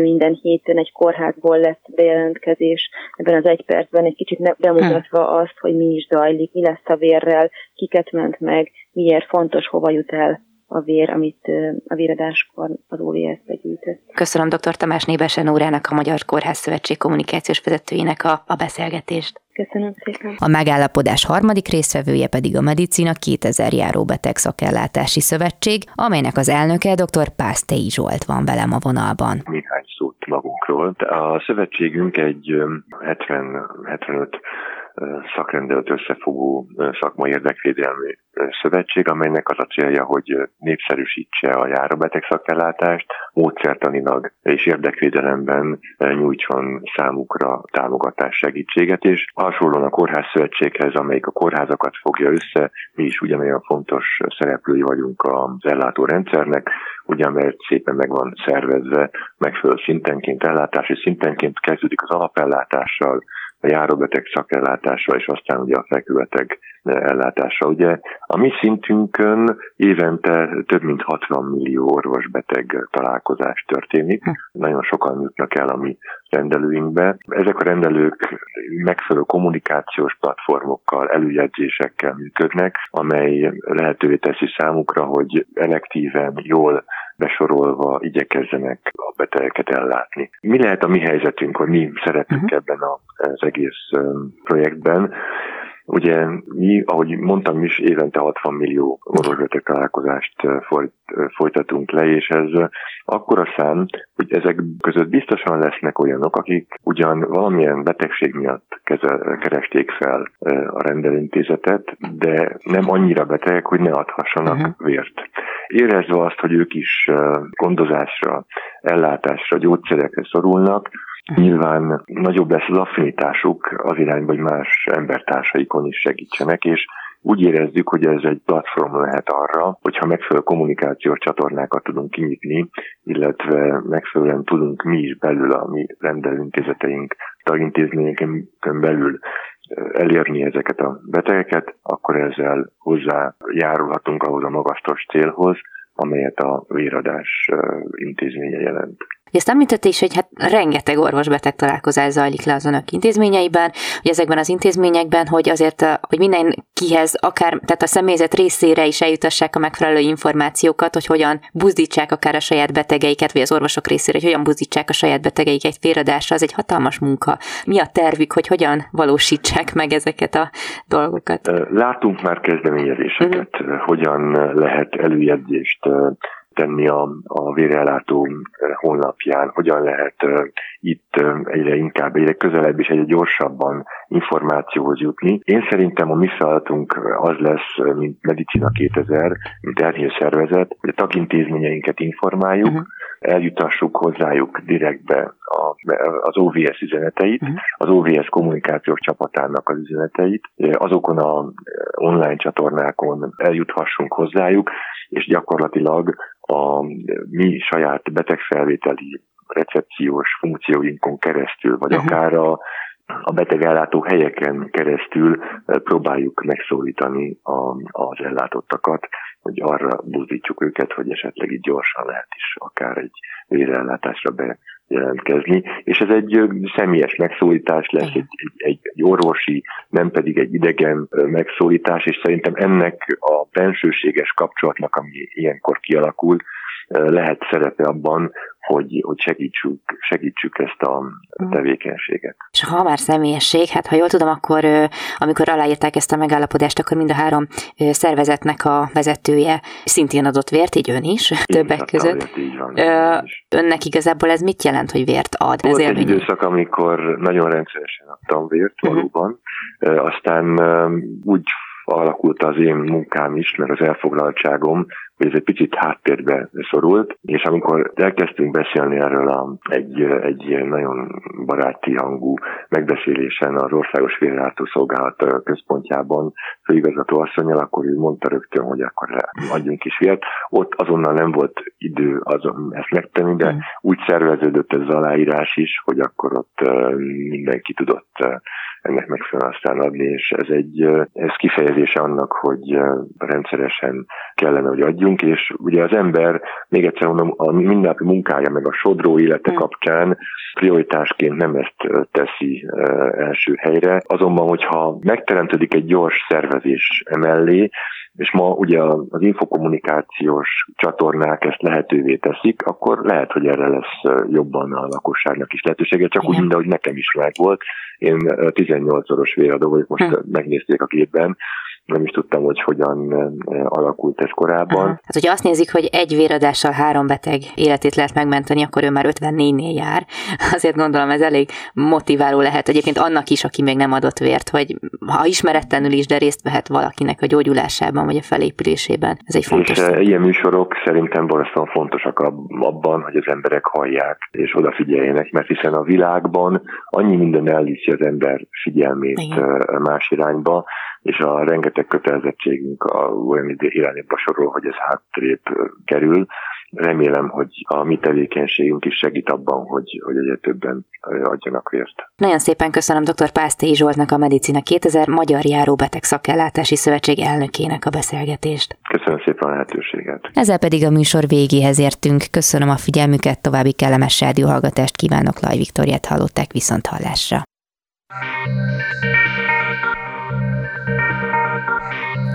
minden 0.00 0.38
héten 0.42 0.78
egy 0.78 0.92
kórházból 0.92 1.58
lesz 1.58 1.82
bejelentkezés 1.94 2.90
ebben 3.16 3.34
az 3.34 3.46
egy 3.46 3.64
percben, 3.64 4.04
egy 4.04 4.16
kicsit 4.16 4.56
bemutatva 4.58 5.26
hm. 5.26 5.34
azt, 5.34 5.58
hogy 5.60 5.76
mi 5.76 5.94
is 5.94 6.06
zajlik, 6.10 6.52
mi 6.52 6.62
lesz 6.62 6.88
a 6.88 6.96
vérrel, 6.96 7.50
kiket 7.74 8.12
ment 8.12 8.40
meg, 8.40 8.70
miért 8.92 9.26
fontos, 9.26 9.66
hova 9.66 9.90
jut 9.90 10.12
el 10.12 10.45
a 10.66 10.80
vér, 10.80 11.10
amit 11.10 11.50
a 11.86 11.94
véradáskor 11.94 12.70
az 12.88 13.00
OVS-be 13.00 13.54
gyűjtött. 13.62 14.00
Köszönöm 14.14 14.48
dr. 14.48 14.76
Tamás 14.76 15.04
Nébesen 15.04 15.48
órának, 15.48 15.86
a 15.90 15.94
Magyar 15.94 16.24
Kórház 16.24 16.58
Szövetség 16.58 16.98
kommunikációs 16.98 17.60
vezetőjének 17.64 18.24
a, 18.24 18.42
a 18.46 18.54
beszélgetést. 18.54 19.40
Köszönöm 19.52 19.92
szépen. 20.04 20.34
A 20.38 20.48
megállapodás 20.48 21.24
harmadik 21.24 21.68
résztvevője 21.68 22.28
pedig 22.28 22.56
a 22.56 22.60
Medicina 22.60 23.12
2000 23.12 23.72
járó 23.72 24.04
beteg 24.04 24.36
szakellátási 24.36 25.20
szövetség, 25.20 25.82
amelynek 25.94 26.36
az 26.36 26.48
elnöke 26.48 26.94
dr. 26.94 27.28
Pásztei 27.36 27.90
Zsolt 27.90 28.24
van 28.24 28.44
velem 28.44 28.72
a 28.72 28.78
vonalban. 28.80 29.36
Néhány 29.44 29.84
szót 29.98 30.26
magunkról. 30.26 30.94
A 30.98 31.42
szövetségünk 31.46 32.16
egy 32.16 32.54
70-75 33.00 34.28
szakrendelt 35.36 35.90
összefogó 35.90 36.66
szakmai 37.00 37.30
érdekvédelmi 37.30 38.18
szövetség, 38.62 39.08
amelynek 39.08 39.48
az 39.48 39.58
a 39.58 39.64
célja, 39.64 40.04
hogy 40.04 40.48
népszerűsítse 40.58 41.48
a 41.48 41.66
járóbeteg 41.66 42.24
szakellátást, 42.28 43.06
módszertanilag 43.32 44.32
és 44.42 44.66
érdekvédelemben 44.66 45.78
nyújtson 45.98 46.82
számukra 46.96 47.62
támogatás 47.72 48.36
segítséget, 48.36 49.04
és 49.04 49.26
hasonlóan 49.34 49.84
a 49.84 49.88
Kórház 49.88 50.24
Szövetséghez, 50.32 50.94
amelyik 50.94 51.26
a 51.26 51.30
kórházakat 51.30 51.96
fogja 51.96 52.30
össze, 52.30 52.70
mi 52.94 53.04
is 53.04 53.20
ugyanolyan 53.20 53.60
fontos 53.60 54.20
szereplői 54.38 54.82
vagyunk 54.82 55.22
az 55.22 55.70
ellátórendszernek, 55.70 56.70
ugyan 57.04 57.32
mert 57.32 57.56
szépen 57.68 57.94
meg 57.94 58.08
van 58.08 58.34
szervezve, 58.46 59.10
megfelelő 59.38 59.78
szintenként, 59.84 60.44
ellátási 60.44 60.94
szintenként 61.02 61.60
kezdődik 61.60 62.02
az 62.02 62.10
alapellátással, 62.10 63.22
a 63.66 63.70
járóbeteg 63.70 64.24
szakellátása, 64.34 65.16
és 65.16 65.26
aztán 65.26 65.60
ugye 65.60 65.74
a 65.74 65.86
feküveteg 65.88 66.58
ellátása. 66.82 67.66
Ugye 67.66 67.98
a 68.26 68.36
mi 68.36 68.52
szintünkön 68.60 69.56
évente 69.76 70.48
több 70.66 70.82
mint 70.82 71.02
60 71.02 71.44
millió 71.44 71.88
orvosbeteg 71.94 72.88
találkozás 72.90 73.64
történik. 73.66 74.24
Hm. 74.24 74.30
Nagyon 74.52 74.82
sokan 74.82 75.20
jutnak 75.20 75.54
el 75.54 75.68
a 75.68 75.76
mi 75.76 75.98
rendelőinkbe. 76.30 77.16
Ezek 77.28 77.58
a 77.58 77.64
rendelők 77.64 78.44
megfelelő 78.84 79.24
kommunikációs 79.24 80.16
platformokkal, 80.20 81.08
előjegyzésekkel 81.08 82.14
működnek, 82.14 82.76
amely 82.90 83.52
lehetővé 83.60 84.16
teszi 84.16 84.46
számukra, 84.56 85.04
hogy 85.04 85.46
elektíven, 85.54 86.32
jól 86.42 86.84
besorolva 87.16 87.98
igyekezzenek 88.02 88.92
a 88.92 89.14
betegeket 89.16 89.68
ellátni. 89.68 90.30
Mi 90.40 90.62
lehet 90.62 90.82
a 90.82 90.88
mi 90.88 91.00
helyzetünk, 91.00 91.56
hogy 91.56 91.68
mi 91.68 91.92
szeretünk 92.04 92.42
uh-huh. 92.42 92.58
ebben 92.58 92.78
az 93.16 93.42
egész 93.42 93.88
projektben? 94.44 95.12
Ugye 95.88 96.26
mi, 96.44 96.82
ahogy 96.86 97.18
mondtam 97.18 97.64
is, 97.64 97.78
évente 97.78 98.18
60 98.18 98.54
millió 98.54 98.98
orvosbeteg 99.04 99.62
találkozást 99.62 100.34
folyt, 100.60 100.92
folytatunk 101.34 101.90
le, 101.90 102.06
és 102.06 102.28
ez 102.28 102.68
akkora 103.04 103.44
szám, 103.56 103.86
hogy 104.14 104.32
ezek 104.32 104.62
között 104.80 105.08
biztosan 105.08 105.58
lesznek 105.58 105.98
olyanok, 105.98 106.36
akik 106.36 106.74
ugyan 106.82 107.20
valamilyen 107.20 107.82
betegség 107.82 108.34
miatt 108.34 108.80
kezel, 108.84 109.38
keresték 109.40 109.90
fel 109.90 110.30
a 110.68 110.82
rendelőintézetet, 110.82 111.96
de 112.18 112.56
nem 112.62 112.90
annyira 112.90 113.24
betegek, 113.24 113.66
hogy 113.66 113.80
ne 113.80 113.90
adhassanak 113.90 114.56
uh-huh. 114.56 114.74
vért. 114.78 115.20
Érezve 115.66 116.20
azt, 116.24 116.40
hogy 116.40 116.52
ők 116.52 116.74
is 116.74 117.10
gondozásra, 117.50 118.44
ellátásra, 118.80 119.58
gyógyszerekre 119.58 120.22
szorulnak, 120.30 120.90
Nyilván 121.34 122.02
nagyobb 122.04 122.50
lesz 122.50 122.68
az 122.68 122.76
affinitásuk 122.76 123.74
az 123.82 123.98
irányba, 123.98 124.32
hogy 124.32 124.42
más 124.42 124.86
embertársaikon 124.92 125.86
is 125.86 125.98
segítsenek, 125.98 126.64
és 126.64 126.84
úgy 127.22 127.40
érezzük, 127.40 127.88
hogy 127.88 128.06
ez 128.06 128.22
egy 128.22 128.40
platform 128.44 129.00
lehet 129.00 129.28
arra, 129.28 129.78
hogyha 129.82 130.06
megfelelő 130.06 130.44
kommunikációs 130.44 131.18
csatornákat 131.18 131.82
tudunk 131.82 132.10
kinyitni, 132.10 132.68
illetve 133.04 133.80
megfelelően 133.88 134.44
tudunk 134.44 134.82
mi 134.82 134.98
is 134.98 135.18
belül 135.18 135.52
a 135.52 135.66
mi 135.66 135.86
rendelőintézeteink, 135.98 137.16
tagintézményeken 137.42 138.48
belül 138.80 139.18
elérni 139.92 140.42
ezeket 140.42 140.78
a 140.78 141.00
betegeket, 141.10 141.74
akkor 141.82 142.16
ezzel 142.16 142.70
hozzájárulhatunk 142.78 144.22
ahhoz 144.22 144.44
a 144.44 144.50
magasztos 144.50 145.06
célhoz, 145.10 145.56
amelyet 145.94 146.38
a 146.38 146.64
véradás 146.68 147.50
intézménye 147.90 148.60
jelent. 148.60 148.96
Ezt 149.36 149.48
említette 149.48 149.88
is, 149.88 150.00
hogy 150.00 150.14
hát 150.14 150.28
rengeteg 150.50 150.98
orvosbeteg 150.98 151.56
találkozás 151.56 152.12
zajlik 152.12 152.44
le 152.44 152.54
az 152.54 152.64
önök 152.64 152.92
intézményeiben, 152.92 153.70
hogy 154.02 154.10
ezekben 154.10 154.38
az 154.38 154.48
intézményekben, 154.48 155.26
hogy 155.26 155.48
azért, 155.48 155.98
hogy 156.00 156.18
mindenkihez, 156.18 157.14
akár, 157.20 157.50
tehát 157.50 157.82
a 157.82 157.86
személyzet 157.86 158.34
részére 158.34 158.86
is 158.86 159.00
eljutassák 159.00 159.56
a 159.56 159.58
megfelelő 159.58 159.98
információkat, 159.98 160.94
hogy 160.94 161.06
hogyan 161.06 161.40
buzdítsák 161.52 162.12
akár 162.12 162.34
a 162.34 162.40
saját 162.40 162.72
betegeiket, 162.72 163.32
vagy 163.32 163.42
az 163.42 163.52
orvosok 163.52 163.86
részére, 163.86 164.18
hogy 164.18 164.26
hogyan 164.26 164.44
buzdítsák 164.44 164.88
a 164.88 164.92
saját 164.92 165.22
betegeiket 165.22 165.64
egy 165.70 165.78
féradásra, 165.80 166.34
az 166.34 166.42
egy 166.42 166.52
hatalmas 166.52 166.98
munka. 166.98 167.38
Mi 167.66 167.78
a 167.78 167.86
tervük, 167.92 168.32
hogy 168.32 168.46
hogyan 168.46 168.86
valósítsák 168.90 169.74
meg 169.74 169.92
ezeket 169.92 170.34
a 170.34 170.50
dolgokat? 170.88 171.50
Látunk 171.70 172.22
már 172.22 172.40
kezdeményezéseket, 172.40 173.60
uh-huh. 173.60 173.80
hogyan 173.80 174.30
lehet 174.54 174.94
előjegyzést 174.94 175.80
tenni 176.56 176.88
a, 176.88 177.08
a 177.24 177.52
vérellátó 177.52 178.28
honlapján, 178.74 179.50
hogyan 179.54 179.82
lehet 179.82 180.14
itt 180.80 181.14
egyre 181.44 181.74
inkább, 181.74 182.16
egyre 182.16 182.32
közelebb 182.32 182.80
és 182.80 182.88
egyre 182.88 183.04
gyorsabban 183.04 183.84
információhoz 184.08 185.00
jutni. 185.00 185.40
Én 185.44 185.66
szerintem 185.70 186.10
a 186.10 186.14
mi 186.14 186.28
feladatunk 186.38 187.16
az 187.20 187.36
lesz, 187.38 187.94
mint 187.96 188.18
Medicina 188.22 188.68
2000, 188.70 189.36
mint 189.60 189.80
szervezet, 190.18 190.76
hogy 190.80 190.90
a 190.90 191.00
tagintézményeinket 191.00 192.00
informáljuk, 192.00 192.68
uh-huh. 192.68 192.86
eljutassuk 193.18 193.96
hozzájuk 193.96 194.60
direktbe 194.66 195.34
a, 195.44 195.74
az 196.20 196.36
OVS 196.36 196.80
üzeneteit, 196.80 197.42
uh-huh. 197.42 197.56
az 197.76 197.88
OVS 197.88 198.28
kommunikációs 198.28 199.00
csapatának 199.00 199.68
az 199.68 199.78
üzeneteit, 199.78 200.44
azokon 200.72 201.18
a 201.18 201.52
online 201.96 202.36
csatornákon 202.36 203.34
eljuthassunk 203.36 204.12
hozzájuk, 204.12 204.70
és 205.08 205.26
gyakorlatilag 205.26 206.14
a 206.46 206.82
mi 207.30 207.58
saját 207.58 208.12
betegfelvételi 208.12 209.20
recepciós 209.46 210.36
funkcióinkon 210.40 211.18
keresztül, 211.18 211.78
vagy 211.78 211.94
uh-huh. 211.94 212.12
akár 212.12 212.34
a, 212.34 212.60
a 213.06 213.32
betegellátó 213.32 214.02
helyeken 214.02 214.68
keresztül 214.70 215.38
próbáljuk 215.64 216.42
megszólítani 216.44 217.38
a, 217.42 217.70
az 217.90 218.24
ellátottakat, 218.24 219.08
hogy 219.40 219.60
arra 219.60 220.00
buzdítjuk 220.04 220.62
őket, 220.62 220.92
hogy 220.92 221.10
esetleg 221.10 221.52
így 221.52 221.60
gyorsan 221.60 222.06
lehet 222.06 222.28
is 222.36 222.56
akár 222.58 222.98
egy 222.98 223.18
vérellátásra 223.48 224.30
be 224.30 224.58
jelentkezni, 224.88 225.62
és 225.84 225.98
ez 225.98 226.08
egy 226.08 226.40
személyes 226.76 227.14
megszólítás 227.14 227.88
lesz, 227.90 228.14
egy, 228.14 228.28
egy, 228.56 228.78
egy 228.82 229.02
orvosi, 229.02 229.64
nem 229.88 230.10
pedig 230.10 230.38
egy 230.38 230.54
idegen 230.54 231.08
megszólítás, 231.10 232.04
és 232.04 232.20
szerintem 232.22 232.52
ennek 232.56 233.18
a 233.20 233.46
bensőséges 233.52 234.32
kapcsolatnak, 234.32 234.96
ami 234.96 235.28
ilyenkor 235.34 235.80
kialakul, 235.80 236.36
lehet 236.88 237.46
szerepe 237.50 237.84
abban, 237.84 238.32
hogy, 238.66 239.00
hogy 239.02 239.20
segítsük, 239.20 239.80
segítsük 240.00 240.58
ezt 240.58 240.82
a 240.82 241.00
mm. 241.00 241.50
tevékenységet. 241.50 242.36
És 242.50 242.64
ha 242.64 242.82
már 242.82 242.98
személyesség, 242.98 243.68
hát 243.68 243.86
ha 243.86 243.96
jól 243.96 244.08
tudom, 244.08 244.28
akkor 244.28 244.64
amikor 245.18 245.48
aláírták 245.48 245.96
ezt 245.96 246.12
a 246.12 246.16
megállapodást, 246.16 246.78
akkor 246.78 246.96
mind 246.96 247.10
a 247.10 247.14
három 247.14 247.46
szervezetnek 247.76 248.64
a 248.64 248.90
vezetője 248.92 249.60
szintén 249.84 250.24
adott 250.24 250.48
vért, 250.48 250.74
így 250.74 250.90
ön 250.90 251.02
is, 251.02 251.30
így 251.30 251.44
többek 251.44 251.78
hát 251.78 251.90
között. 251.90 252.36
így 252.36 252.56
van, 252.56 252.78
Ö, 252.78 253.18
önnek 253.56 253.84
igazából 253.84 254.30
ez 254.30 254.40
mit 254.40 254.64
jelent, 254.64 254.90
hogy 254.90 255.04
vért 255.04 255.34
ad? 255.38 255.62
Volt 255.62 255.80
ez 255.80 255.88
egy 255.88 255.98
időszak, 255.98 256.42
amikor 256.42 257.16
nagyon 257.18 257.50
rendszeresen 257.50 258.06
adtam 258.06 258.48
vért 258.48 258.74
uh-huh. 258.82 258.90
valóban, 258.90 259.40
aztán 259.78 260.44
úgy 261.24 261.44
alakult 261.94 262.42
az 262.42 262.58
én 262.58 262.76
munkám 262.76 263.36
is, 263.36 263.54
mert 263.56 263.70
az 263.70 263.86
elfoglaltságom, 263.86 264.86
hogy 265.16 265.26
ez 265.26 265.32
egy 265.34 265.42
picit 265.42 265.74
háttérbe 265.74 266.48
szorult, 266.70 267.18
és 267.22 267.42
amikor 267.42 267.92
elkezdtünk 267.94 268.50
beszélni 268.50 268.96
erről 268.96 269.28
a, 269.28 269.56
egy, 269.70 270.00
egy 270.02 270.64
nagyon 270.64 271.22
baráti 271.46 271.94
hangú 271.94 272.34
megbeszélésen 272.68 273.56
az 273.56 273.72
Országos 273.72 274.18
Vérjártó 274.18 274.64
Szolgálat 274.64 275.42
központjában 275.44 276.32
főigazgató 276.64 277.20
asszonyjal, 277.20 277.58
akkor 277.58 277.84
ő 277.86 277.98
mondta 277.98 278.28
rögtön, 278.28 278.64
hogy 278.64 278.80
akkor 278.80 279.08
adjunk 279.52 279.84
is 279.84 279.98
vért. 279.98 280.22
Ott 280.48 280.74
azonnal 280.74 281.12
nem 281.12 281.30
volt 281.30 281.62
idő 281.78 282.20
azon 282.22 282.70
ezt 282.74 282.90
megtenni, 282.90 283.36
de 283.36 283.52
mm. 283.52 283.58
úgy 283.80 283.98
szerveződött 284.06 284.72
ez 284.72 284.80
az 284.80 284.94
aláírás 284.94 285.56
is, 285.56 285.82
hogy 285.84 286.00
akkor 286.00 286.36
ott 286.36 286.70
mindenki 287.28 287.72
tudott 287.72 288.18
ennek 288.88 289.06
megfelelően 289.06 289.52
aztán 289.54 289.80
adni, 289.80 290.04
és 290.04 290.30
ez 290.36 290.48
egy 290.48 290.82
ez 291.12 291.36
kifejezése 291.36 292.00
annak, 292.00 292.32
hogy 292.32 292.78
rendszeresen 293.18 294.06
kellene, 294.34 294.68
hogy 294.68 294.80
adjunk, 294.80 295.22
és 295.22 295.52
ugye 295.56 295.82
az 295.82 295.92
ember, 295.92 296.40
még 296.68 296.84
egyszer 296.84 297.06
mondom, 297.06 297.34
a 297.36 297.52
mindennapi 297.52 298.04
munkája 298.04 298.50
meg 298.50 298.66
a 298.66 298.72
sodró 298.72 299.18
élete 299.18 299.50
hmm. 299.50 299.58
kapcsán 299.58 300.18
prioritásként 300.54 301.36
nem 301.36 301.54
ezt 301.54 302.08
teszi 302.10 302.68
első 303.18 303.54
helyre, 303.58 304.02
azonban, 304.06 304.48
hogyha 304.48 304.98
megteremtődik 305.00 305.74
egy 305.74 305.86
gyors 305.86 306.26
szervezés 306.28 307.02
emellé, 307.04 307.70
és 308.16 308.32
ma 308.32 308.50
ugye 308.50 308.82
az 309.10 309.22
infokommunikációs 309.22 310.48
csatornák 310.74 311.44
ezt 311.44 311.62
lehetővé 311.62 312.16
teszik, 312.16 312.62
akkor 312.62 312.98
lehet, 313.04 313.32
hogy 313.32 313.46
erre 313.46 313.68
lesz 313.68 314.24
jobban 314.30 314.72
a 314.72 314.86
lakosságnak 314.86 315.52
is 315.52 315.62
lehetősége, 315.62 316.08
csak 316.08 316.22
Igen. 316.22 316.34
úgy, 316.34 316.40
mint 316.40 316.52
ahogy 316.52 316.66
nekem 316.66 316.96
is 316.96 317.14
meg 317.14 317.32
volt. 317.38 317.62
Én 317.98 318.18
18-szoros 318.28 319.34
véradó 319.34 319.68
vagyok, 319.70 319.88
most 319.88 320.04
hm. 320.04 320.14
megnézték 320.30 320.82
a 320.82 320.86
képben, 320.86 321.36
nem 321.86 322.02
is 322.02 322.10
tudtam, 322.10 322.42
hogy 322.42 322.60
hogyan 322.60 323.12
alakult 323.64 324.20
ez 324.20 324.30
korábban. 324.30 324.78
Aha. 324.78 324.88
Hát, 324.88 325.12
hogyha 325.12 325.32
azt 325.32 325.42
nézik, 325.42 325.72
hogy 325.72 325.88
egy 325.92 326.14
véradással 326.16 326.72
három 326.72 327.06
beteg 327.06 327.40
életét 327.54 327.94
lehet 327.94 328.14
megmenteni, 328.14 328.62
akkor 328.62 328.84
ő 328.84 328.90
már 328.90 329.06
54-nél 329.08 329.74
jár. 329.74 330.06
Azért 330.56 330.76
gondolom, 330.76 331.10
ez 331.10 331.20
elég 331.20 331.48
motiváló 331.74 332.40
lehet 332.40 332.68
egyébként 332.68 332.98
annak 332.98 333.28
is, 333.28 333.44
aki 333.44 333.62
még 333.62 333.76
nem 333.76 333.92
adott 333.92 334.18
vért, 334.18 334.48
hogy 334.48 334.76
ha 335.06 335.24
ismeretlenül 335.24 335.92
is, 335.92 336.06
de 336.06 336.18
részt 336.18 336.42
vehet 336.42 336.68
valakinek 336.68 337.22
a 337.22 337.26
gyógyulásában, 337.26 338.04
vagy 338.04 338.16
a 338.16 338.22
felépülésében. 338.22 339.18
Ez 339.24 339.34
egy 339.34 339.44
fontos. 339.44 339.78
És 339.78 339.84
szó. 339.84 340.00
ilyen 340.00 340.20
műsorok 340.20 340.72
szerintem 340.84 341.26
borzasztóan 341.26 341.66
fontosak 341.66 342.18
abban, 342.60 343.02
hogy 343.02 343.16
az 343.16 343.26
emberek 343.26 343.64
hallják 343.64 344.28
és 344.30 344.56
odafigyeljenek, 344.56 345.30
mert 345.30 345.46
hiszen 345.46 345.72
a 345.72 345.82
világban 345.82 346.62
annyi 346.84 347.16
minden 347.16 347.50
elviszi 347.50 347.90
az 347.90 348.04
ember 348.06 348.46
figyelmét 348.62 349.18
Igen. 349.18 349.80
más 349.82 350.10
irányba, 350.10 350.64
és 351.06 351.18
a 351.18 351.44
rengeteg 351.44 351.86
kötelezettségünk 351.86 352.84
a 352.84 353.08
olyan 353.08 353.56
irányba 353.58 354.16
sorol, 354.16 354.50
hogy 354.50 354.66
ez 354.66 354.74
hátrébb 354.74 355.40
kerül. 355.84 356.26
Remélem, 356.70 357.28
hogy 357.28 357.48
a 357.68 357.84
mi 357.84 357.98
tevékenységünk 357.98 358.84
is 358.84 358.96
segít 358.96 359.30
abban, 359.30 359.64
hogy, 359.64 360.02
hogy 360.04 360.16
egyre 360.16 360.36
többen 360.36 360.86
adjanak 361.22 361.70
vért. 361.70 361.94
Nagyon 362.16 362.38
szépen 362.38 362.70
köszönöm 362.70 363.04
dr. 363.04 363.30
Pásztéi 363.30 363.74
Zsoltnak 363.74 364.10
a 364.10 364.16
Medicina 364.16 364.60
2000 364.62 365.08
Magyar 365.08 365.44
Járóbeteg 365.44 366.02
Szakellátási 366.02 366.76
Szövetség 366.76 367.18
elnökének 367.20 367.84
a 367.84 367.90
beszélgetést. 367.90 368.78
Köszönöm 368.88 369.18
szépen 369.24 369.48
a 369.48 369.50
lehetőséget. 369.50 370.30
Ezzel 370.34 370.58
pedig 370.58 370.84
a 370.84 370.90
műsor 370.90 371.24
végéhez 371.28 371.78
értünk. 371.78 372.24
Köszönöm 372.30 372.68
a 372.68 372.76
figyelmüket, 372.76 373.42
további 373.42 373.72
kellemes 373.72 374.20
rádióhallgatást 374.20 374.96
kívánok. 374.96 375.40
Laj 375.40 375.56
Viktoriát 375.56 376.06
hallották 376.06 376.52
viszont 376.52 376.86
hallásra. 376.86 377.38